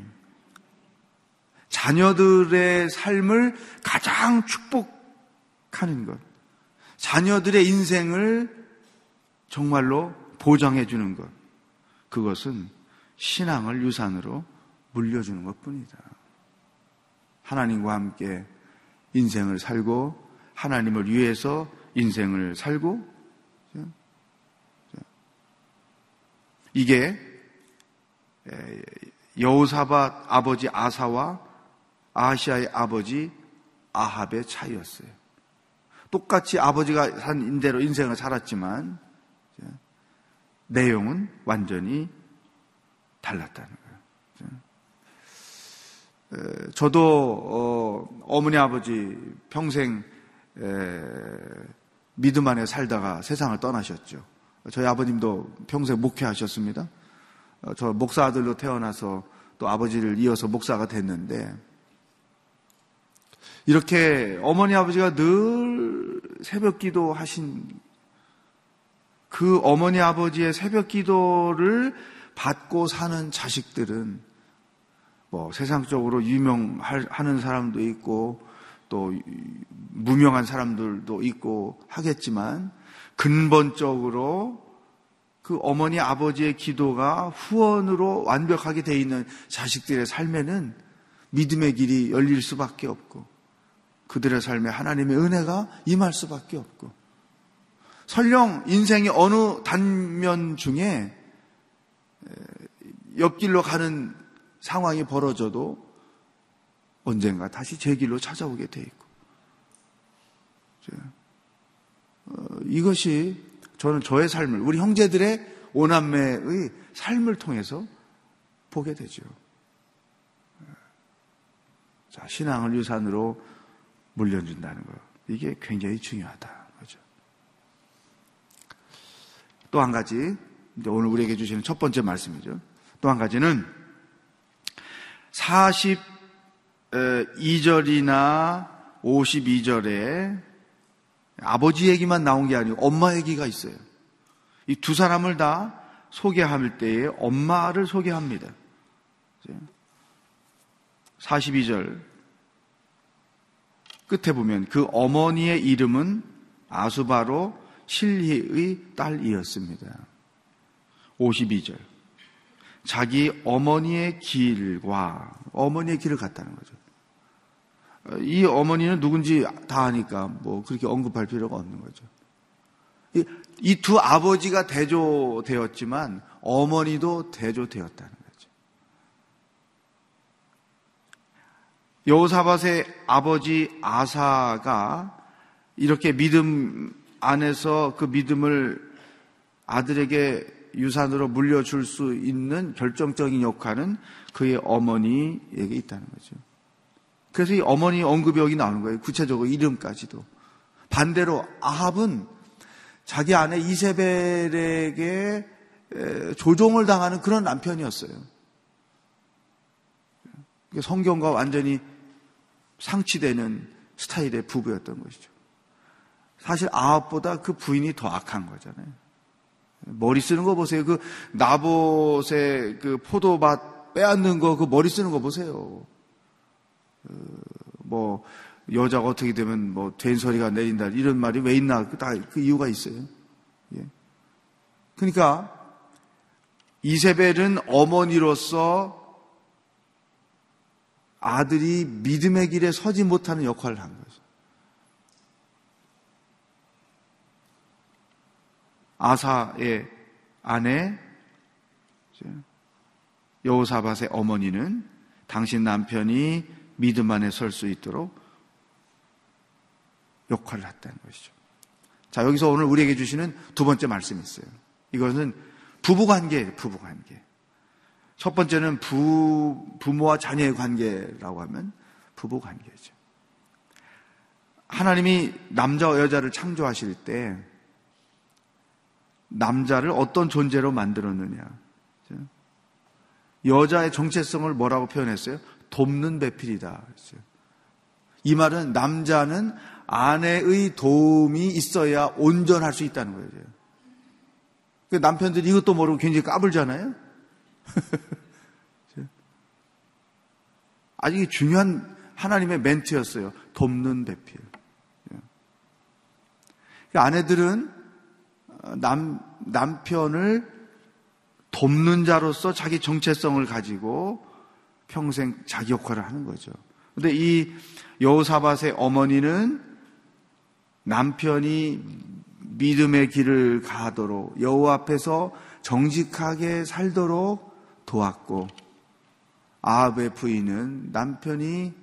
자녀들의 1.69 2.89
삶을 2.91 3.55
가장 3.83 4.45
축복하는 4.45 6.05
것. 6.05 6.19
자녀들의 6.97 7.67
인생을 7.67 8.67
정말로 9.49 10.13
보장해 10.37 10.85
주는 10.85 11.15
것. 11.15 11.27
그것은 12.09 12.69
신앙을 13.17 13.81
유산으로 13.81 14.45
물려주는 14.91 15.43
것 15.43 15.59
뿐이다. 15.63 15.97
하나님과 17.41 17.93
함께 17.93 18.45
인생을 19.13 19.57
살고 19.57 20.29
하나님을 20.53 21.09
위해서 21.09 21.69
인생을 21.95 22.55
살고 22.55 23.17
이게 26.73 27.19
여우사밧 29.39 30.25
아버지 30.27 30.67
아사와 30.71 31.39
아시아의 32.13 32.69
아버지 32.73 33.31
아합의 33.93 34.45
차이였어요. 34.45 35.07
똑같이 36.09 36.59
아버지가 36.59 37.19
산 37.19 37.41
인대로 37.41 37.81
인생을 37.81 38.15
살았지만 38.15 38.97
내용은 40.67 41.29
완전히 41.45 42.09
달랐다는 43.21 43.69
거예요. 46.29 46.71
저도 46.73 48.09
어, 48.27 48.41
머니 48.41 48.57
아버지 48.57 49.17
평생 49.49 50.03
믿음 52.15 52.47
안에 52.47 52.65
살다가 52.65 53.21
세상을 53.21 53.59
떠나셨죠. 53.59 54.25
저희 54.71 54.85
아버님도 54.85 55.55
평생 55.67 56.01
목회하셨습니다. 56.01 56.87
어, 57.61 57.73
저 57.73 57.93
목사 57.93 58.25
아들로 58.25 58.55
태어나서 58.55 59.23
또 59.57 59.67
아버지를 59.67 60.17
이어서 60.19 60.47
목사가 60.47 60.87
됐는데 60.87 61.55
이렇게 63.65 64.39
어머니 64.43 64.75
아버지가 64.75 65.15
늘 65.15 66.21
새벽 66.41 66.79
기도 66.79 67.13
하신 67.13 67.67
그 69.29 69.59
어머니 69.63 69.99
아버지의 69.99 70.53
새벽 70.53 70.87
기도를 70.87 71.93
받고 72.35 72.87
사는 72.87 73.31
자식들은 73.31 74.21
뭐 75.29 75.51
세상적으로 75.51 76.23
유명하는 76.23 77.41
사람도 77.41 77.81
있고 77.81 78.41
또 78.89 79.13
무명한 79.91 80.45
사람들도 80.45 81.21
있고 81.23 81.79
하겠지만 81.89 82.71
근본적으로 83.17 84.66
그 85.47 85.57
어머니 85.61 85.97
아버지의 85.97 86.57
기도가 86.57 87.29
후원으로 87.29 88.25
완벽하게 88.25 88.81
돼 88.81 88.99
있는 88.99 89.25
자식들의 89.47 90.05
삶에는 90.05 90.75
믿음의 91.29 91.75
길이 91.75 92.11
열릴 92.11 92.41
수밖에 92.41 92.85
없고 92.85 93.25
그들의 94.07 94.41
삶에 94.41 94.69
하나님의 94.69 95.15
은혜가 95.15 95.69
임할 95.85 96.11
수밖에 96.11 96.57
없고 96.57 96.91
설령 98.07 98.65
인생의 98.67 99.09
어느 99.15 99.63
단면 99.63 100.57
중에 100.57 101.15
옆길로 103.17 103.61
가는 103.61 104.13
상황이 104.59 105.05
벌어져도 105.05 105.77
언젠가 107.05 107.47
다시 107.47 107.79
제 107.79 107.95
길로 107.95 108.19
찾아오게 108.19 108.67
돼 108.67 108.81
있고 108.81 109.05
어, 112.25 112.59
이것이 112.65 113.46
저는 113.77 114.01
저의 114.01 114.27
삶을 114.29 114.59
우리 114.61 114.77
형제들의 114.79 115.55
오남매의 115.73 116.71
삶을 116.93 117.35
통해서 117.35 117.85
보게 118.69 118.93
되죠. 118.93 119.23
자, 122.09 122.25
신앙을 122.27 122.73
유산으로 122.75 123.39
물려준다는 124.15 124.83
거. 124.83 124.93
이게 125.27 125.55
굉장히 125.61 125.99
중요하다. 125.99 126.49
그죠. 126.79 126.99
또 129.69 129.81
한 129.81 129.91
가지, 129.91 130.35
오늘 130.85 131.07
우리에게 131.09 131.35
주시는 131.35 131.61
첫 131.63 131.77
번째 131.77 132.01
말씀이죠. 132.01 132.59
또 133.01 133.09
한 133.09 133.17
가지는 133.19 133.65
42절이나 136.91 138.67
52절에 139.03 140.41
아버지 141.41 141.89
얘기만 141.89 142.23
나온 142.23 142.47
게 142.47 142.55
아니고 142.55 142.85
엄마 142.85 143.15
얘기가 143.15 143.45
있어요. 143.45 143.73
이 144.67 144.75
두 144.75 144.93
사람을 144.93 145.37
다 145.37 145.81
소개할 146.09 146.77
때에 146.77 147.07
엄마를 147.19 147.87
소개합니다. 147.87 148.53
42절 151.19 151.99
끝에 154.07 154.33
보면 154.33 154.65
그 154.65 154.87
어머니의 154.91 155.61
이름은 155.63 156.23
아수바로 156.69 157.57
실리의 157.87 158.95
딸이었습니다. 158.95 160.05
52절. 161.19 161.77
자기 162.83 163.31
어머니의 163.43 164.19
길과 164.19 165.33
어머니의 165.51 165.97
길을 165.97 166.17
갔다는 166.17 166.55
거죠. 166.55 166.73
이 168.21 168.45
어머니는 168.45 168.99
누군지 168.99 169.45
다 169.67 169.83
아니까 169.83 170.27
뭐 170.27 170.63
그렇게 170.63 170.87
언급할 170.87 171.25
필요가 171.25 171.57
없는 171.57 171.81
거죠. 171.81 172.05
이 173.61 173.75
두 173.81 173.99
아버지가 173.99 174.67
대조되었지만 174.67 176.21
어머니도 176.41 177.31
대조되었다는 177.31 178.11
거죠. 178.11 178.49
여호사밧의 182.05 182.85
아버지 183.07 183.69
아사가 183.81 185.17
이렇게 185.75 186.15
믿음 186.15 186.93
안에서 187.19 187.95
그 187.97 188.05
믿음을 188.05 188.79
아들에게 189.65 190.55
유산으로 190.75 191.27
물려줄 191.27 191.85
수 191.85 192.13
있는 192.13 192.75
결정적인 192.75 193.41
역할은 193.41 193.97
그의 194.33 194.61
어머니에게 194.63 195.75
있다는 195.75 196.05
거죠. 196.13 196.35
그래서 197.37 197.53
이 197.53 197.61
어머니 197.61 198.01
언급이 198.01 198.39
여기 198.39 198.55
나오는 198.55 198.81
거예요. 198.81 198.99
구체적으로 198.99 199.47
이름까지도. 199.47 200.25
반대로 200.89 201.45
아합은 201.61 202.25
자기 203.05 203.35
아내 203.35 203.59
이세벨에게 203.59 205.47
조종을 206.35 206.87
당하는 206.87 207.21
그런 207.21 207.43
남편이었어요. 207.43 208.09
성경과 210.81 211.29
완전히 211.29 211.79
상치되는 212.79 213.71
스타일의 213.97 214.47
부부였던 214.47 215.03
것이죠. 215.03 215.29
사실 216.39 216.69
아합보다 216.71 217.41
그 217.41 217.53
부인이 217.53 217.93
더 217.93 218.07
악한 218.07 218.47
거잖아요. 218.47 218.87
머리 219.81 220.21
쓰는 220.21 220.43
거 220.43 220.55
보세요. 220.55 220.83
그 220.83 220.99
나봇의 221.33 222.79
그 222.79 222.97
포도밭 222.97 223.93
빼앗는 223.93 224.39
거, 224.39 224.57
그 224.57 224.63
머리 224.63 224.89
쓰는 224.89 225.11
거 225.11 225.19
보세요. 225.19 225.85
그뭐 227.87 228.23
여자가 228.71 229.07
어떻게 229.07 229.33
되면 229.33 229.73
뭐 229.73 229.95
된소리가 229.97 230.49
내린다 230.49 230.87
이런 230.87 231.17
말이 231.17 231.39
왜 231.39 231.55
있나 231.55 231.89
다그 231.89 232.29
그 232.29 232.39
이유가 232.39 232.67
있어요. 232.67 233.03
예. 233.75 233.85
그러니까 234.95 235.53
이세벨은 236.81 237.59
어머니로서 237.67 238.97
아들이 241.19 241.85
믿음의 241.85 242.49
길에 242.49 242.71
서지 242.71 243.03
못하는 243.03 243.43
역할을 243.43 243.79
한 243.79 243.97
거죠. 243.97 244.21
아사의 248.97 249.87
아내 250.41 250.97
여호사밧의 253.45 254.09
어머니는 254.11 254.87
당신 255.27 255.63
남편이 255.63 256.56
믿음 256.77 257.11
안에 257.11 257.29
설 257.31 257.51
수 257.51 257.67
있도록 257.67 258.17
역할을 260.31 260.65
했다는 260.65 260.97
것이죠. 261.05 261.31
자, 262.11 262.23
여기서 262.23 262.49
오늘 262.49 262.65
우리에게 262.65 262.95
주시는 262.95 263.35
두 263.53 263.65
번째 263.65 263.87
말씀이 263.87 264.21
있어요. 264.21 264.45
이것은 264.91 265.33
부부 265.81 266.07
관계예요, 266.07 266.55
부부 266.55 266.79
관계. 266.79 267.21
첫 268.15 268.33
번째는 268.33 268.79
부, 268.79 269.77
부모와 269.79 270.17
자녀의 270.17 270.55
관계라고 270.55 271.41
하면 271.41 271.71
부부 272.15 272.39
관계죠. 272.39 272.93
하나님이 274.67 275.33
남자와 275.49 275.99
여자를 275.99 276.31
창조하실 276.31 276.95
때 277.05 277.37
남자를 279.29 279.91
어떤 279.91 280.29
존재로 280.29 280.71
만들었느냐. 280.71 281.43
여자의 283.45 283.91
정체성을 283.91 284.51
뭐라고 284.53 284.87
표현했어요? 284.87 285.39
돕는 285.69 286.19
배필이다. 286.19 286.83
이 288.23 288.35
말은 288.35 288.73
남자는 288.73 289.53
아내의 289.87 290.75
도움이 290.75 291.47
있어야 291.47 292.07
온전할 292.17 292.73
수 292.73 292.83
있다는 292.83 293.13
거예요. 293.13 293.29
그 294.89 294.95
남편들이 294.97 295.49
이것도 295.49 295.73
모르고 295.73 295.97
굉장히 295.97 296.23
까불잖아요. 296.23 296.93
아주 300.97 301.27
중요한 301.29 301.95
하나님의 302.15 302.59
멘트였어요. 302.61 303.31
돕는 303.53 304.05
배필. 304.05 304.39
그 306.91 306.99
아내들은 306.99 307.71
남, 308.77 309.19
남편을 309.39 310.57
돕는 311.51 312.05
자로서 312.05 312.53
자기 312.53 312.79
정체성을 312.79 313.45
가지고 313.45 314.25
평생 314.87 315.35
자기 315.45 315.73
역할을 315.73 316.03
하는 316.03 316.25
거죠. 316.25 316.51
근데 316.95 317.11
이 317.13 317.53
여호사밧의 318.01 318.73
어머니는 318.77 319.63
남편이 320.83 321.83
믿음의 322.39 323.09
길을 323.09 323.61
가도록 323.61 324.41
여호 324.41 324.69
앞에서 324.69 325.33
정직하게 325.61 326.65
살도록 326.65 327.85
도왔고 327.85 328.47
아합의 329.61 330.13
부인은 330.13 330.91
남편이 330.91 331.73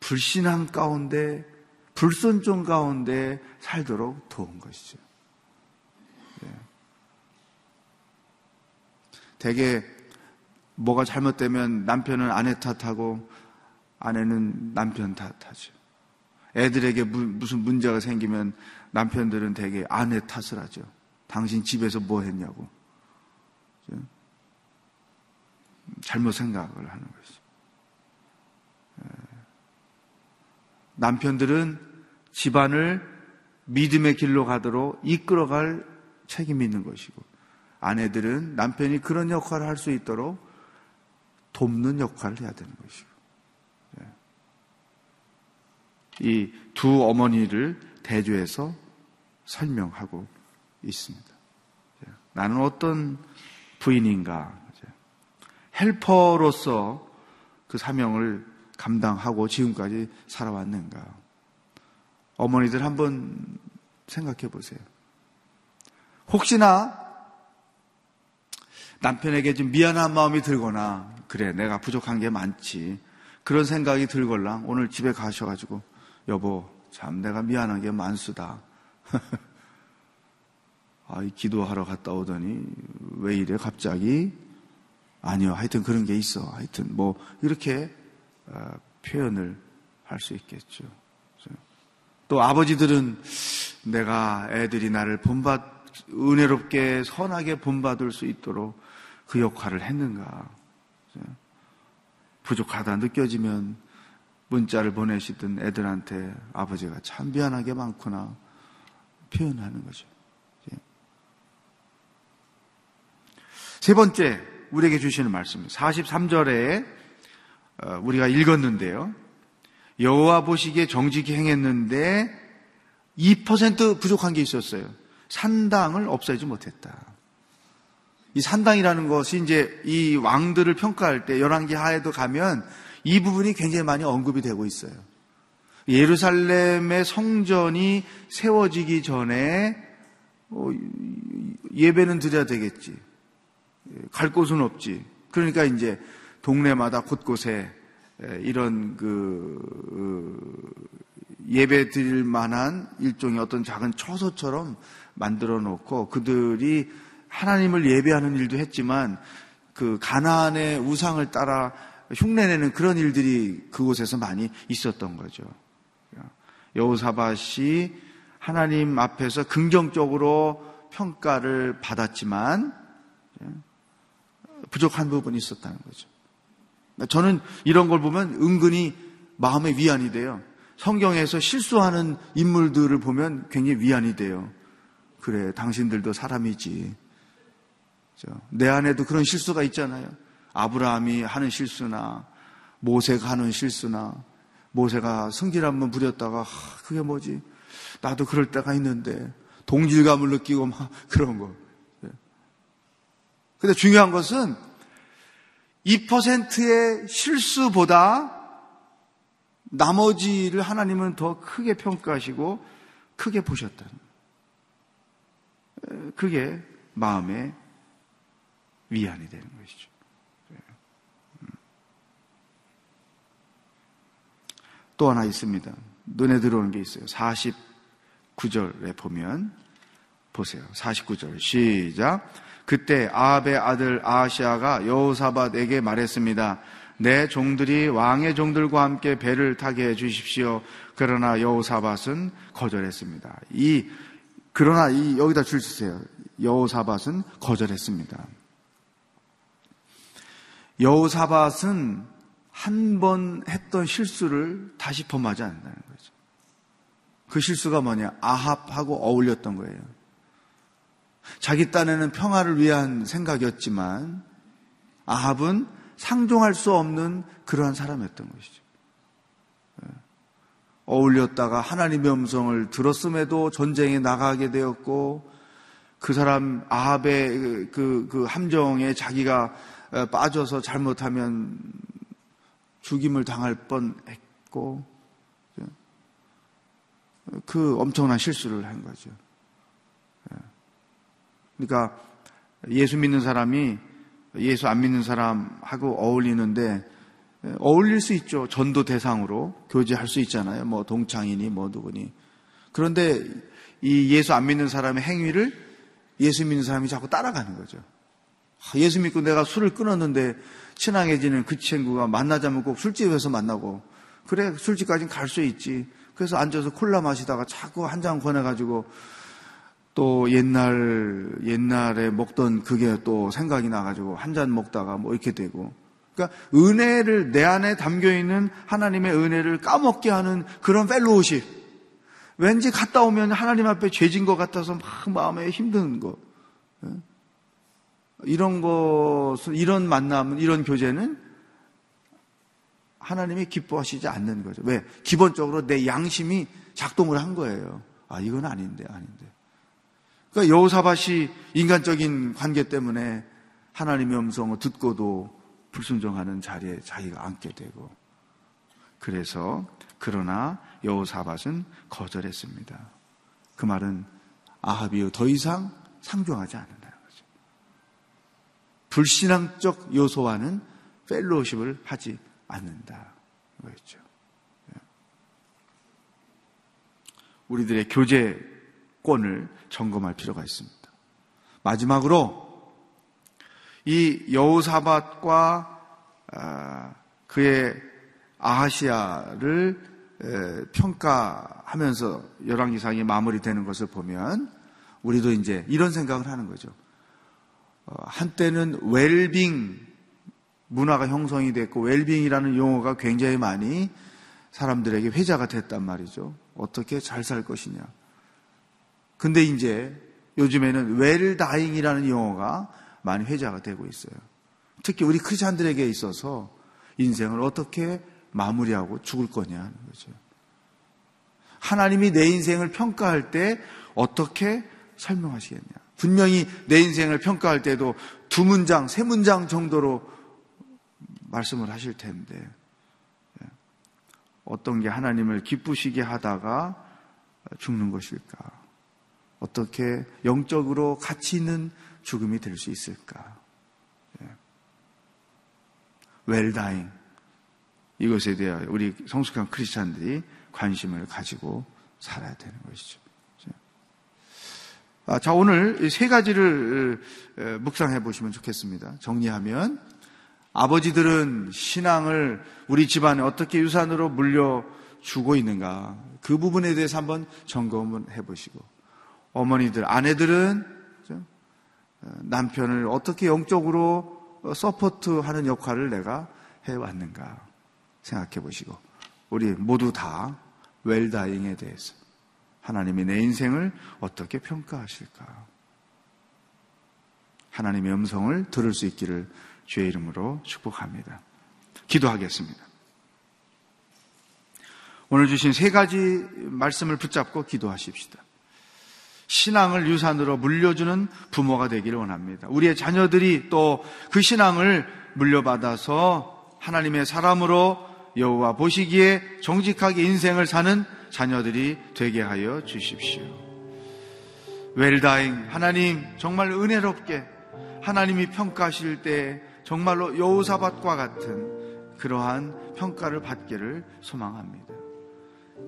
불신앙 0.00 0.66
가운데 0.66 1.44
불순종 1.94 2.64
가운데 2.64 3.40
살도록 3.60 4.28
도운 4.28 4.58
것이죠. 4.58 4.98
네. 6.40 6.48
대개 9.38 9.93
뭐가 10.76 11.04
잘못되면 11.04 11.84
남편은 11.84 12.30
아내 12.30 12.58
탓하고 12.58 13.28
아내는 13.98 14.74
남편 14.74 15.14
탓하죠. 15.14 15.72
애들에게 16.56 17.04
무슨 17.04 17.60
문제가 17.60 18.00
생기면 18.00 18.52
남편들은 18.92 19.54
대개 19.54 19.84
아내 19.88 20.20
탓을 20.20 20.62
하죠. 20.62 20.82
당신 21.26 21.64
집에서 21.64 22.00
뭐 22.00 22.22
했냐고. 22.22 22.68
잘못 26.02 26.32
생각을 26.32 26.88
하는 26.88 27.04
것이죠. 27.12 27.40
남편들은 30.96 31.78
집안을 32.32 33.02
믿음의 33.66 34.16
길로 34.16 34.44
가도록 34.44 35.00
이끌어갈 35.02 35.84
책임이 36.26 36.64
있는 36.64 36.84
것이고 36.84 37.22
아내들은 37.80 38.54
남편이 38.56 39.00
그런 39.00 39.30
역할을 39.30 39.66
할 39.66 39.76
수 39.76 39.90
있도록 39.90 40.43
돕는 41.54 42.00
역할을 42.00 42.42
해야 42.42 42.52
되는 42.52 42.74
것이고 42.82 43.08
네. 43.92 44.06
이두 46.20 47.04
어머니를 47.04 47.80
대조해서 48.02 48.74
설명하고 49.46 50.26
있습니다. 50.82 51.26
네. 52.00 52.12
나는 52.34 52.60
어떤 52.60 53.18
부인인가 53.78 54.64
헬퍼로서 55.80 57.06
그 57.66 57.78
사명을 57.78 58.46
감당하고 58.76 59.48
지금까지 59.48 60.10
살아왔는가. 60.26 61.04
어머니들 62.36 62.84
한번 62.84 63.58
생각해 64.06 64.48
보세요. 64.50 64.78
혹시나 66.28 67.03
남편에게 69.04 69.52
좀 69.52 69.70
미안한 69.70 70.14
마음이 70.14 70.40
들거나, 70.40 71.14
그래, 71.28 71.52
내가 71.52 71.78
부족한 71.78 72.20
게 72.20 72.30
많지. 72.30 72.98
그런 73.42 73.66
생각이 73.66 74.06
들걸랑 74.06 74.64
오늘 74.66 74.88
집에 74.88 75.12
가셔가지고, 75.12 75.82
여보, 76.28 76.66
참 76.90 77.20
내가 77.20 77.42
미안한 77.42 77.82
게 77.82 77.90
많수다. 77.90 78.62
아, 81.06 81.22
기도하러 81.36 81.84
갔다 81.84 82.12
오더니 82.12 82.64
왜 83.18 83.36
이래 83.36 83.58
갑자기? 83.58 84.32
아니요, 85.20 85.52
하여튼 85.52 85.82
그런 85.82 86.06
게 86.06 86.16
있어. 86.16 86.40
하여튼 86.40 86.86
뭐 86.96 87.14
이렇게 87.42 87.94
어, 88.46 88.70
표현을 89.04 89.54
할 90.04 90.18
수 90.18 90.32
있겠죠. 90.34 90.84
또 92.26 92.42
아버지들은 92.42 93.18
내가 93.84 94.48
애들이 94.50 94.88
나를 94.88 95.18
본받, 95.18 95.62
은혜롭게 96.10 97.04
선하게 97.04 97.60
본받을 97.60 98.12
수 98.12 98.24
있도록 98.24 98.82
그 99.26 99.40
역할을 99.40 99.82
했는가. 99.82 100.50
부족하다 102.42 102.96
느껴지면 102.96 103.76
문자를 104.48 104.92
보내시던 104.92 105.60
애들한테 105.60 106.34
아버지가 106.52 107.00
참 107.02 107.32
미안하게 107.32 107.74
많구나 107.74 108.36
표현하는 109.30 109.84
거죠. 109.84 110.06
세 113.80 113.92
번째, 113.92 114.40
우리에게 114.70 114.98
주시는 114.98 115.30
말씀. 115.30 115.66
43절에 115.66 116.86
어, 117.82 118.00
우리가 118.02 118.28
읽었는데요. 118.28 119.14
여호와 120.00 120.44
보시기에 120.44 120.86
정직히 120.86 121.34
행했는데 121.34 122.30
2% 123.18 124.00
부족한 124.00 124.32
게 124.32 124.40
있었어요. 124.40 124.88
산당을 125.28 126.08
없애지 126.08 126.46
못했다. 126.46 127.13
이 128.34 128.40
산당이라는 128.40 129.08
것이 129.08 129.40
이제 129.40 129.80
이 129.84 130.16
왕들을 130.16 130.74
평가할 130.74 131.24
때 131.24 131.40
열왕기 131.40 131.74
하에도 131.74 132.10
가면 132.10 132.64
이 133.04 133.20
부분이 133.22 133.54
굉장히 133.54 133.84
많이 133.84 134.02
언급이 134.02 134.40
되고 134.40 134.66
있어요. 134.66 134.92
예루살렘의 135.86 137.04
성전이 137.04 138.04
세워지기 138.28 139.02
전에 139.02 139.76
어, 140.50 140.70
예배는 141.74 142.18
드려야 142.18 142.44
되겠지. 142.46 142.96
갈 144.10 144.32
곳은 144.32 144.60
없지. 144.60 145.04
그러니까 145.30 145.64
이제 145.64 146.00
동네마다 146.42 147.02
곳곳에 147.02 147.70
이런 148.40 148.96
그 148.96 149.58
어, 149.92 150.74
예배 151.48 151.90
드릴 151.90 152.24
만한 152.24 152.88
일종의 152.98 153.38
어떤 153.38 153.64
작은 153.64 153.92
처소처럼 153.96 154.76
만들어 155.14 155.60
놓고 155.60 156.08
그들이 156.08 156.90
하나님을 157.34 157.84
예배하는 157.90 158.36
일도 158.36 158.56
했지만 158.58 159.18
그 159.72 159.98
가나안의 160.00 160.78
우상을 160.78 161.30
따라 161.32 161.72
흉내내는 162.14 162.72
그런 162.72 162.96
일들이 162.96 163.66
그곳에서 163.72 164.16
많이 164.16 164.50
있었던 164.68 165.16
거죠. 165.16 165.42
여호사밭이 166.76 167.92
하나님 168.38 168.98
앞에서 168.98 169.44
긍정적으로 169.44 170.64
평가를 170.92 171.80
받았지만 171.80 172.72
부족한 174.70 175.10
부분이 175.10 175.36
있었다는 175.36 175.76
거죠. 175.84 176.08
저는 177.08 177.40
이런 177.64 177.88
걸 177.88 178.00
보면 178.00 178.34
은근히 178.34 178.94
마음의 179.36 179.76
위안이 179.76 180.12
돼요. 180.12 180.40
성경에서 180.76 181.40
실수하는 181.40 182.16
인물들을 182.36 183.00
보면 183.00 183.48
굉장히 183.50 183.80
위안이 183.80 184.14
돼요. 184.14 184.52
그래, 185.20 185.52
당신들도 185.52 186.12
사람이지. 186.12 187.03
내 188.50 188.68
안에도 188.68 189.04
그런 189.04 189.24
실수가 189.24 189.62
있잖아요. 189.64 190.08
아브라함이 190.52 191.22
하는 191.22 191.50
실수나 191.50 192.26
모세가 192.80 193.28
하는 193.28 193.50
실수나 193.50 194.14
모세가 194.72 195.30
성질 195.30 195.64
한번 195.64 195.90
부렸다가 195.90 196.44
그게 196.84 197.00
뭐지? 197.02 197.42
나도 198.00 198.24
그럴 198.24 198.50
때가 198.50 198.74
있는데 198.74 199.32
동질감을 199.66 200.30
느끼고 200.30 200.66
막 200.66 200.90
그런 201.08 201.38
거. 201.38 201.54
예. 202.04 202.08
근데 203.58 203.74
중요한 203.74 204.10
것은 204.10 204.56
2%의 205.86 207.08
실수보다 207.08 208.40
나머지를 209.64 210.62
하나님은 210.62 211.16
더 211.16 211.40
크게 211.40 211.74
평가하시고 211.74 212.64
크게 213.16 213.40
보셨다는. 213.42 213.92
그게 216.16 216.62
마음의 216.94 217.52
위안이 218.90 219.28
되는 219.28 219.44
것이죠. 219.58 219.88
예. 220.52 220.56
음. 221.42 221.48
또 224.96 225.10
하나 225.10 225.24
있습니다. 225.24 225.72
눈에 226.06 226.40
들어오는 226.40 226.70
게 226.70 226.80
있어요. 226.80 227.04
49절에 227.06 228.96
보면 228.96 229.52
보세요. 230.32 230.64
49절 230.72 231.40
시작. 231.40 232.30
그때 232.66 233.08
아합의 233.12 233.56
아들 233.56 234.00
아시아가 234.04 234.86
여호사밧에게 234.86 235.80
말했습니다. 235.80 236.60
내 236.96 237.28
종들이 237.28 237.88
왕의 237.88 238.34
종들과 238.34 238.82
함께 238.82 239.18
배를 239.18 239.56
타게 239.56 239.88
해 239.88 239.94
주십시오. 239.94 240.62
그러나 240.94 241.40
여호사밧은 241.40 242.30
거절했습니다. 242.52 243.40
이 243.52 243.86
그러나 244.52 244.88
이 244.88 245.18
여기다 245.18 245.42
줄 245.42 245.60
주세요. 245.60 246.00
여호사밧은 246.40 247.22
거절했습니다. 247.40 248.26
여호사밧은 250.80 252.14
한 252.54 253.00
번 253.00 253.42
했던 253.48 253.84
실수를 253.84 254.72
다시 254.78 255.02
범하지 255.04 255.42
않는다는 255.42 255.74
거죠. 255.74 256.12
그 257.28 257.40
실수가 257.40 257.80
뭐냐? 257.80 258.12
아합하고 258.20 258.96
어울렸던 259.04 259.56
거예요. 259.56 259.80
자기 261.40 261.70
딴에는 261.72 262.12
평화를 262.12 262.58
위한 262.58 263.04
생각이었지만 263.04 264.22
아합은 265.04 265.66
상종할 265.96 266.54
수 266.54 266.72
없는 266.72 267.24
그러한 267.44 267.74
사람이었던 267.74 268.30
것이죠. 268.30 268.62
예. 269.84 269.88
어울렸다가 270.86 271.60
하나님의 271.60 272.12
음성을 272.12 272.70
들었음에도 272.70 273.50
전쟁에 273.50 273.98
나가게 273.98 274.50
되었고 274.52 275.28
그 275.98 276.12
사람 276.12 276.64
아합의 276.68 277.28
그, 277.38 277.70
그, 277.72 278.08
그 278.10 278.24
함정에 278.24 278.94
자기가 278.94 279.44
어, 279.44 279.54
빠져서 280.10 280.60
잘못하면 280.60 281.58
죽임을 282.80 283.24
당할 283.24 283.54
뻔 283.54 283.94
했고 284.08 284.84
예. 285.60 285.64
그 287.46 287.78
엄청난 287.78 288.18
실수를 288.18 288.64
한 288.66 288.82
거죠. 288.82 289.10
그러니까 291.56 291.96
예수 292.70 292.96
믿는 292.96 293.20
사람이 293.20 293.78
예수 294.36 294.66
안 294.66 294.80
믿는 294.80 295.02
사람하고 295.02 295.96
어울리는데 295.98 296.84
어울릴 297.58 298.00
수 298.00 298.14
있죠. 298.14 298.48
전도 298.48 298.84
대상으로 298.84 299.54
교제할 299.68 300.08
수 300.08 300.20
있잖아요. 300.20 300.64
뭐 300.64 300.82
동창이니 300.82 301.50
뭐 301.50 301.68
누구니. 301.68 302.12
그런데 302.72 303.22
이 303.82 304.10
예수 304.14 304.34
안 304.34 304.46
믿는 304.46 304.68
사람의 304.68 305.02
행위를 305.02 305.52
예수 306.20 306.44
믿는 306.44 306.64
사람이 306.64 306.88
자꾸 306.88 307.08
따라가는 307.08 307.56
거죠. 307.56 307.78
예수 308.76 309.00
믿고 309.00 309.20
내가 309.20 309.44
술을 309.44 309.70
끊었는데 309.74 310.36
친하게지는 310.74 311.44
그 311.44 311.56
친구가 311.58 312.06
만나자면 312.06 312.64
꼭 312.64 312.78
술집에서 312.78 313.30
만나고 313.30 313.82
그래 314.26 314.52
술집까지는 314.56 315.08
갈 315.08 315.28
수 315.28 315.42
있지. 315.42 315.86
그래서 316.14 316.36
앉아서 316.36 316.70
콜라 316.70 317.00
마시다가 317.00 317.44
자꾸 317.44 317.86
한 317.86 318.00
잔 318.00 318.20
권해가지고 318.20 318.84
또 319.94 320.30
옛날, 320.30 321.30
옛날에 321.44 322.10
먹던 322.10 322.62
그게 322.64 322.96
또 323.04 323.30
생각이 323.30 323.68
나가지고 323.68 324.16
한 324.16 324.34
잔 324.34 324.52
먹다가 324.52 324.96
뭐 324.96 325.12
이렇게 325.12 325.32
되고. 325.32 325.72
그러니까 326.14 326.36
은혜를, 326.54 327.32
내 327.32 327.44
안에 327.44 327.76
담겨 327.76 328.12
있는 328.16 328.48
하나님의 328.66 329.12
은혜를 329.12 329.58
까먹게 329.58 330.10
하는 330.10 330.44
그런 330.62 330.86
펠로우십. 330.86 331.44
왠지 332.38 332.70
갔다 332.70 333.02
오면 333.02 333.32
하나님 333.32 333.66
앞에 333.66 333.90
죄진 333.90 334.24
것 334.24 334.36
같아서 334.36 334.74
막 334.74 335.12
마음에 335.12 335.50
힘든 335.50 336.00
거. 336.00 336.16
예? 338.26 338.30
이런 338.32 338.60
것은, 338.60 339.54
이런 339.54 339.88
만남은, 339.88 340.38
이런 340.38 340.64
교제는 340.64 341.18
하나님이 342.98 343.46
기뻐하시지 343.46 344.08
않는 344.08 344.42
거죠. 344.42 344.62
왜? 344.64 344.84
기본적으로 345.02 345.66
내 345.66 345.86
양심이 345.86 346.46
작동을 346.74 347.18
한 347.18 347.34
거예요. 347.34 347.82
아, 348.08 348.20
이건 348.20 348.44
아닌데, 348.44 348.84
아닌데. 348.88 349.26
그러니까 350.30 350.54
여호사밭이 350.54 351.28
인간적인 351.54 352.34
관계 352.34 352.68
때문에 352.68 353.24
하나님의 353.72 354.18
음성을 354.18 354.58
듣고도 354.58 355.40
불순종하는 355.70 356.40
자리에 356.40 356.80
자기가 356.80 357.24
앉게 357.24 357.50
되고 357.50 357.90
그래서 358.98 359.66
그러나 359.98 360.60
여호사밭은 360.82 361.64
거절했습니다. 361.88 362.90
그 363.56 363.66
말은 363.66 364.04
아합이 364.62 365.10
더 365.12 365.28
이상 365.28 365.70
상종하지 366.00 366.56
않는다는 366.56 366.80
거죠. 366.80 366.83
불신앙적 368.94 369.92
요소와는 369.92 370.60
펠로우십을 371.08 371.80
하지 371.82 372.16
않는다. 372.46 373.12
거였죠. 373.60 373.98
우리들의 377.48 377.88
교제권을 377.88 379.48
점검할 379.68 380.14
필요가 380.14 380.44
있습니다. 380.44 380.76
마지막으로 381.64 382.72
이 383.84 384.26
여우사밧과 384.32 385.80
아, 386.32 386.94
그의 387.26 387.74
아하시아를 388.38 389.92
평가하면서 390.72 392.22
열왕기상이 392.46 393.02
마무리되는 393.02 393.64
것을 393.64 393.88
보면 393.88 394.52
우리도 395.02 395.32
이제 395.32 395.64
이런 395.68 395.90
생각을 395.90 396.28
하는 396.28 396.46
거죠. 396.46 396.72
어, 397.86 397.94
한때는 398.06 398.78
웰빙 398.82 399.78
문화가 400.68 401.06
형성이 401.06 401.52
됐고 401.52 401.82
웰빙이라는 401.82 402.56
용어가 402.56 402.96
굉장히 402.96 403.36
많이 403.36 403.90
사람들에게 404.52 405.08
회자가 405.08 405.46
됐단 405.46 405.82
말이죠. 405.82 406.34
어떻게 406.54 407.00
잘 407.00 407.24
살 407.24 407.44
것이냐. 407.44 407.80
근데 409.16 409.42
이제 409.42 409.94
요즘에는 410.38 410.96
웰다잉이라는 410.96 412.08
용어가 412.08 412.70
많이 413.02 413.24
회자가 413.24 413.62
되고 413.62 413.86
있어요. 413.86 414.14
특히 414.82 415.04
우리 415.04 415.18
크리스찬들에게 415.18 415.86
있어서 415.88 416.54
인생을 416.98 417.40
어떻게 417.40 418.02
마무리하고 418.32 419.02
죽을 419.02 419.28
거냐 419.30 419.58
하는 419.58 419.72
거죠. 419.86 420.10
하나님이 421.60 422.10
내 422.10 422.26
인생을 422.26 422.70
평가할 422.72 423.30
때 423.30 423.60
어떻게 423.94 424.64
설명하시겠냐. 424.96 425.83
분명히 426.04 426.46
내 426.66 426.80
인생을 426.80 427.18
평가할 427.18 427.62
때도 427.62 427.94
두 428.28 428.44
문장, 428.44 428.88
세 428.88 429.02
문장 429.02 429.48
정도로 429.48 430.06
말씀을 431.30 431.70
하실 431.70 431.96
텐데. 431.96 432.36
예. 433.42 433.46
어떤 434.44 434.80
게 434.80 434.88
하나님을 434.88 435.44
기쁘시게 435.44 436.02
하다가 436.02 436.76
죽는 437.56 437.90
것일까? 437.90 438.36
어떻게 439.40 440.04
영적으로 440.26 440.98
가치 440.98 441.38
있는 441.38 441.70
죽음이 442.02 442.38
될 442.38 442.58
수 442.58 442.70
있을까? 442.70 443.40
웰다잉. 446.26 446.90
이것에 447.98 448.36
대하여 448.36 448.66
우리 448.68 448.94
성숙한 449.06 449.48
크리스찬들이 449.48 450.22
관심을 450.52 451.06
가지고 451.06 451.64
살아야 451.98 452.34
되는 452.34 452.54
것이죠. 452.62 453.03
아, 455.06 455.18
자, 455.18 455.34
오늘 455.34 455.90
세 455.90 456.08
가지를 456.08 456.98
묵상해 457.60 458.02
보시면 458.02 458.32
좋겠습니다. 458.32 458.94
정리하면 459.00 459.78
아버지들은 460.54 461.50
신앙을 461.52 462.42
우리 462.68 462.88
집안에 462.88 463.20
어떻게 463.20 463.58
유산으로 463.58 464.08
물려주고 464.08 465.36
있는가? 465.36 465.98
그 466.22 466.38
부분에 466.38 466.74
대해서 466.74 466.96
한번 466.96 467.26
점검을 467.44 468.16
해보시고. 468.16 468.58
어머니들, 469.34 469.84
아내들은 469.84 470.64
어, 471.10 471.22
남편을 472.22 472.86
어떻게 472.88 473.26
영적으로 473.26 474.40
서포트하는 474.54 475.46
역할을 475.46 475.90
내가 475.90 476.28
해왔는가 476.64 477.44
생각해 478.02 478.40
보시고. 478.40 478.74
우리 479.28 479.50
모두 479.52 479.92
다 479.92 480.38
웰다잉에 480.84 481.56
대해서 481.56 481.94
하나님이 482.64 483.04
내 483.04 483.20
인생을 483.20 483.72
어떻게 484.00 484.38
평가하실까? 484.38 485.46
하나님의 487.50 487.92
음성을 487.92 488.50
들을 488.50 488.72
수 488.72 488.86
있기를 488.86 489.28
주의 489.66 489.86
이름으로 489.88 490.40
축복합니다. 490.44 491.20
기도하겠습니다. 491.86 492.64
오늘 495.10 495.26
주신 495.28 495.52
세 495.52 495.70
가지 495.70 496.26
말씀을 496.36 496.96
붙잡고 496.96 497.44
기도하십시다. 497.44 498.18
신앙을 499.26 499.86
유산으로 499.86 500.38
물려주는 500.38 501.08
부모가 501.30 501.68
되기를 501.68 501.98
원합니다. 501.98 502.48
우리의 502.48 502.76
자녀들이 502.76 503.50
또 503.50 503.84
그 504.10 504.22
신앙을 504.22 504.86
물려받아서 505.14 506.56
하나님의 506.60 507.04
사람으로 507.04 507.78
여호와 508.16 508.56
보시기에 508.56 509.40
정직하게 509.42 510.02
인생을 510.02 510.46
사는 510.46 510.84
자녀들이 511.14 511.78
되게 511.94 512.20
하여 512.20 512.64
주십시오. 512.64 513.22
웰다잉 514.74 515.46
하나님 515.48 516.02
정말 516.18 516.50
은혜롭게 516.50 517.22
하나님이 517.82 518.30
평가하실 518.30 519.02
때 519.02 519.40
정말로 519.62 520.18
여호사밭과 520.18 520.96
같은 520.96 521.96
그러한 521.98 522.74
평가를 522.74 523.22
받기를 523.22 523.84
소망합니다. 524.00 524.74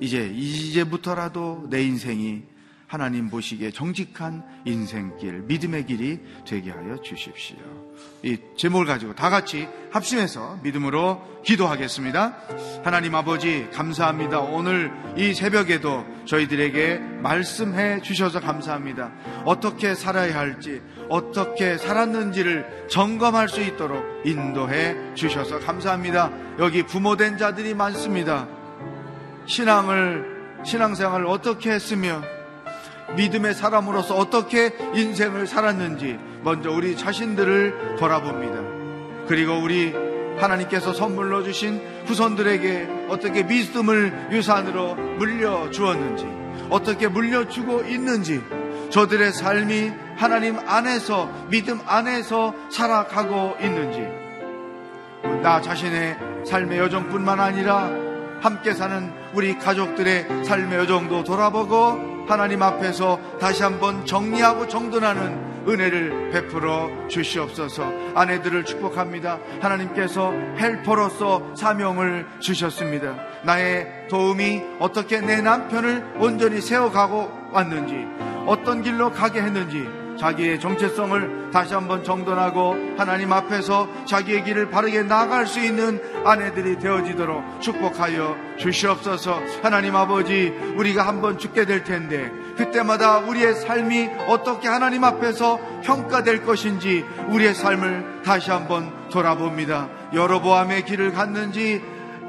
이제 0.00 0.26
이제부터라도 0.35 1.68
내 1.70 1.80
인생이 1.85 2.42
하나님 2.87 3.29
보시기에 3.29 3.72
정직한 3.72 4.44
인생길, 4.64 5.42
믿음의 5.42 5.87
길이 5.87 6.20
되게 6.46 6.70
하여 6.70 7.01
주십시오. 7.03 7.57
이 8.22 8.38
제목을 8.57 8.87
가지고 8.87 9.14
다 9.14 9.29
같이 9.29 9.68
합심해서 9.90 10.61
믿음으로 10.62 11.42
기도하겠습니다. 11.44 12.37
하나님 12.85 13.14
아버지, 13.16 13.68
감사합니다. 13.72 14.38
오늘 14.40 14.92
이 15.16 15.35
새벽에도 15.35 16.07
저희들에게 16.27 16.99
말씀해 17.22 18.03
주셔서 18.03 18.40
감사합니다. 18.40 19.11
어떻게 19.44 19.94
살아야 19.94 20.38
할지, 20.38 20.81
어떻게 21.09 21.79
살았는지를 21.79 22.87
점검할 22.88 23.49
수 23.49 23.62
있도록 23.62 24.05
인도해 24.25 25.14
주셔서 25.14 25.59
감사합니다. 25.59 26.31
여기 26.61 26.85
부모된 26.85 27.37
자들이 27.37 27.75
많습니다. 27.75 28.46
신앙을, 29.46 30.62
신앙생활을 30.64 31.27
어떻게 31.27 31.70
했으며, 31.70 32.22
믿음의 33.14 33.55
사람으로서 33.55 34.16
어떻게 34.16 34.75
인생을 34.95 35.47
살았는지 35.47 36.19
먼저 36.42 36.71
우리 36.71 36.97
자신들을 36.97 37.97
돌아봅니다. 37.99 39.27
그리고 39.29 39.59
우리 39.59 39.92
하나님께서 40.38 40.92
선물로 40.92 41.42
주신 41.45 41.81
후손들에게 42.07 43.07
어떻게 43.09 43.42
믿음을 43.42 44.29
유산으로 44.33 44.95
물려주었는지, 44.95 46.27
어떻게 46.71 47.09
물려주고 47.09 47.83
있는지, 47.83 48.42
저들의 48.90 49.33
삶이 49.33 49.92
하나님 50.16 50.59
안에서, 50.59 51.29
믿음 51.51 51.81
안에서 51.87 52.55
살아가고 52.71 53.57
있는지, 53.61 54.07
나 55.42 55.61
자신의 55.61 56.19
삶의 56.47 56.79
여정뿐만 56.79 57.40
아니라 57.40 57.90
함께 58.40 58.75
사는 58.75 59.12
우리 59.33 59.59
가족들의 59.59 60.45
삶의 60.45 60.79
여정도 60.79 61.25
돌아보고 61.25 62.15
하나님 62.27 62.62
앞에서 62.62 63.19
다시 63.41 63.62
한번 63.62 64.05
정리하고 64.05 64.69
정돈하는 64.69 65.57
은혜를 65.69 66.31
베풀어 66.31 67.09
주시옵소서 67.09 67.85
아내들을 68.15 68.65
축복합니다. 68.65 69.39
하나님께서 69.61 70.33
헬퍼로서 70.59 71.55
사명을 71.57 72.27
주셨습니다. 72.41 73.17
나의 73.43 74.07
도움이 74.09 74.62
어떻게 74.79 75.21
내 75.21 75.41
남편을 75.41 76.15
온전히 76.19 76.61
세워가고 76.61 77.51
왔는지, 77.53 78.07
어떤 78.47 78.83
길로 78.83 79.11
가게 79.11 79.41
했는지, 79.41 79.89
자기의 80.18 80.61
정체성을 80.61 81.50
다시 81.52 81.74
한번 81.74 82.02
정돈하고 82.05 82.74
하나님 82.96 83.33
앞에서 83.33 83.88
자기의 84.07 84.44
길을 84.44 84.70
바르게 84.70 85.02
나갈 85.02 85.46
수 85.46 85.61
있는 85.61 86.00
아내들이 86.24 86.79
되어지도록 86.79 87.61
축복하여 87.61 88.37
주시옵소서 88.59 89.40
하나님 89.62 89.94
아버지 89.96 90.48
우리가 90.76 91.07
한번 91.07 91.38
죽게 91.38 91.66
될 91.66 91.85
텐데 91.85 92.31
그때마다 92.57 93.18
우리의 93.18 93.55
삶이 93.55 94.09
어떻게 94.29 94.68
하나님 94.68 95.05
앞에서 95.05 95.59
평가될 95.83 96.44
것인지 96.44 97.05
우리의 97.29 97.55
삶을 97.55 98.22
다시 98.24 98.50
한번 98.50 99.09
돌아봅니다. 99.11 99.88
여러보암의 100.14 100.85
길을 100.85 101.12
갔는지 101.12 101.83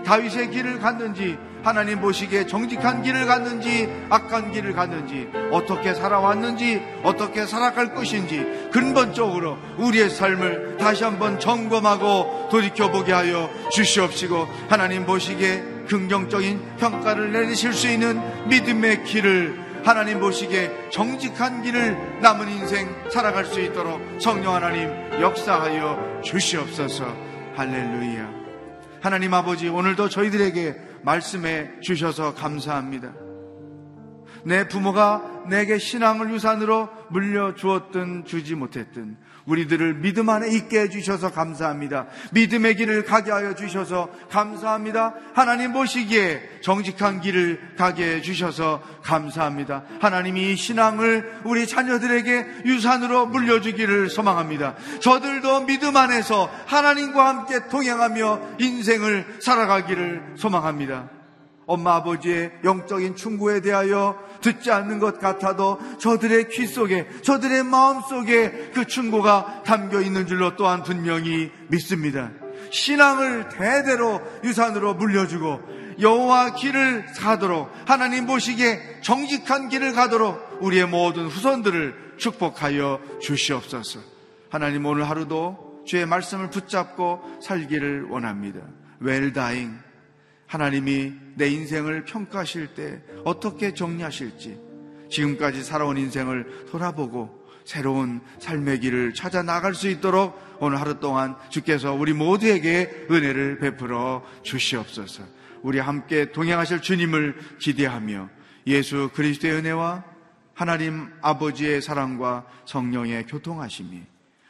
다윗의 0.06 0.52
길을 0.52 0.80
갔는지 0.80 1.38
하나님 1.68 2.00
보시기에 2.00 2.48
정직한 2.48 3.04
길을 3.04 3.26
갔는지 3.26 3.90
악한 4.10 4.54
길을 4.54 4.72
갔는지 4.72 5.30
어떻게 5.52 5.94
살아왔는지 5.94 6.82
어떻게 7.04 7.46
살아갈 7.46 7.94
것인지 7.94 8.70
근본적으로 8.72 9.58
우리의 9.78 10.10
삶을 10.10 10.78
다시 10.78 11.04
한번 11.04 11.42
점검하고 11.42 12.48
돌이켜보게 12.50 13.12
하여 13.12 13.50
주시옵시고 13.74 14.48
하나님 14.70 15.06
보시기에 15.06 15.62
긍정적인 15.90 16.78
평가를 16.78 17.34
내리실 17.34 17.74
수 17.74 17.90
있는 17.90 18.22
믿음의 18.48 19.04
길을 19.04 19.68
하나님 19.84 20.22
보시기에 20.22 20.90
정직한 20.90 21.64
길을 21.64 22.22
남은 22.22 22.48
인생 22.48 22.88
살아갈 23.12 23.44
수 23.44 23.60
있도록 23.60 24.00
성령 24.22 24.56
하나님 24.56 24.90
역사하여 25.20 26.22
주시옵소서. 26.24 27.06
할렐루야. 27.58 28.38
하나님 29.02 29.34
아버지 29.34 29.68
오늘도 29.68 30.10
저희들에게 30.10 30.87
말씀해 31.04 31.80
주셔서 31.82 32.34
감사합니다. 32.34 33.14
내 34.46 34.68
부모가 34.68 35.44
내게 35.50 35.78
신앙을 35.78 36.32
유산으로 36.32 36.90
물려주었든 37.10 38.26
주지 38.26 38.56
못했든 38.56 39.18
우리들을 39.48 39.96
믿음 39.96 40.30
안에 40.30 40.50
있게 40.50 40.82
해주셔서 40.82 41.32
감사합니다. 41.32 42.08
믿음의 42.32 42.76
길을 42.76 43.06
가게 43.06 43.32
하여 43.32 43.56
주셔서 43.56 44.10
감사합니다. 44.30 45.16
하나님 45.34 45.74
보시기에 45.74 46.60
정직한 46.62 47.22
길을 47.22 47.76
가게 47.78 48.16
해주셔서 48.16 48.84
감사합니다. 49.02 49.84
하나님이 50.00 50.54
이 50.54 50.56
신앙을 50.56 51.42
우리 51.46 51.66
자녀들에게 51.66 52.46
유산으로 52.66 53.28
물려주기를 53.28 54.10
소망합니다. 54.10 54.76
저들도 55.00 55.66
믿음 55.66 55.96
안에서 55.96 56.52
하나님과 56.66 57.28
함께 57.28 57.68
동행하며 57.70 58.58
인생을 58.60 59.38
살아가기를 59.42 60.36
소망합니다. 60.36 61.17
엄마 61.68 61.96
아버지의 61.96 62.52
영적인 62.64 63.16
충고에 63.16 63.62
대하여 63.62 64.18
듣지 64.42 64.72
않는 64.72 65.00
것 65.00 65.20
같아도 65.20 65.80
저들의 66.00 66.50
귀 66.50 66.66
속에, 66.66 67.08
저들의 67.22 67.64
마음 67.64 68.02
속에 68.02 68.72
그 68.74 68.86
충고가 68.86 69.64
담겨 69.64 70.02
있는 70.02 70.26
줄로 70.26 70.56
또한 70.56 70.82
분명히 70.82 71.52
믿습니다. 71.68 72.32
신앙을 72.72 73.50
대대로 73.50 74.22
유산으로 74.44 74.96
물려주고 74.96 75.62
여호와 76.00 76.54
길을 76.54 77.06
가도록 77.18 77.72
하나님 77.86 78.26
보시기에 78.26 79.02
정직한 79.02 79.68
길을 79.68 79.94
가도록 79.94 80.60
우리의 80.62 80.88
모든 80.88 81.28
후손들을 81.28 82.16
축복하여 82.18 83.00
주시옵소서. 83.22 84.00
하나님 84.50 84.86
오늘 84.86 85.10
하루도 85.10 85.84
주의 85.86 86.06
말씀을 86.06 86.50
붙잡고 86.50 87.40
살기를 87.42 88.08
원합니다. 88.10 88.60
웰다잉 89.00 89.87
하나님이 90.48 91.14
내 91.36 91.50
인생을 91.50 92.06
평가하실 92.06 92.74
때 92.74 93.02
어떻게 93.24 93.74
정리하실지 93.74 94.60
지금까지 95.10 95.64
살아온 95.64 95.98
인생을 95.98 96.66
돌아보고 96.70 97.48
새로운 97.66 98.22
삶의 98.40 98.80
길을 98.80 99.14
찾아 99.14 99.44
나갈 99.44 99.76
수 99.76 99.90
있도록 99.90 100.42
오늘 100.60 100.80
하루 100.80 101.00
동안 101.00 101.36
주께서 101.50 101.94
우리 101.94 102.14
모두에게 102.14 103.08
은혜를 103.12 103.60
베풀어 103.60 104.24
주시옵소서. 104.42 105.24
우리 105.62 105.80
함께 105.80 106.32
동행하실 106.32 106.82
주님을 106.82 107.38
기대하며 107.60 108.30
예수 108.68 109.10
그리스도의 109.14 109.54
은혜와 109.56 110.04
하나님 110.54 111.10
아버지의 111.22 111.82
사랑과 111.82 112.46
성령의 112.66 113.28
교통하심이 113.28 114.02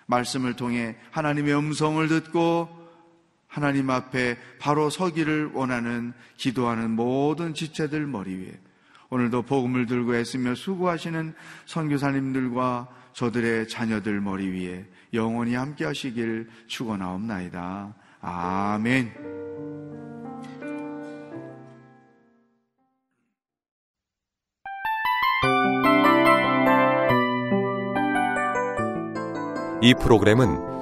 말씀을 0.05 0.53
통해 0.53 0.95
하나님의 1.11 1.55
음성을 1.57 2.07
듣고 2.07 2.69
하나님 3.47 3.89
앞에 3.89 4.37
바로 4.59 4.89
서기를 4.89 5.51
원하는 5.53 6.13
기도하는 6.35 6.91
모든 6.91 7.53
지체들 7.53 8.05
머리 8.05 8.35
위에 8.35 8.59
오늘도 9.09 9.43
복음을 9.43 9.85
들고 9.85 10.15
애쓰며 10.15 10.55
수고하시는 10.55 11.33
선교사님들과 11.65 12.87
저들의 13.13 13.67
자녀들 13.67 14.19
머리 14.21 14.47
위에 14.49 14.85
영원히 15.13 15.55
함께 15.55 15.85
하시길 15.85 16.49
축원하옵나이다. 16.67 17.95
아멘. 18.21 19.13
이 29.81 29.93
프로그램은 29.93 30.66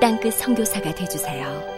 땅끝 0.00 0.34
성교사가 0.34 0.94
되주세요 0.94 1.77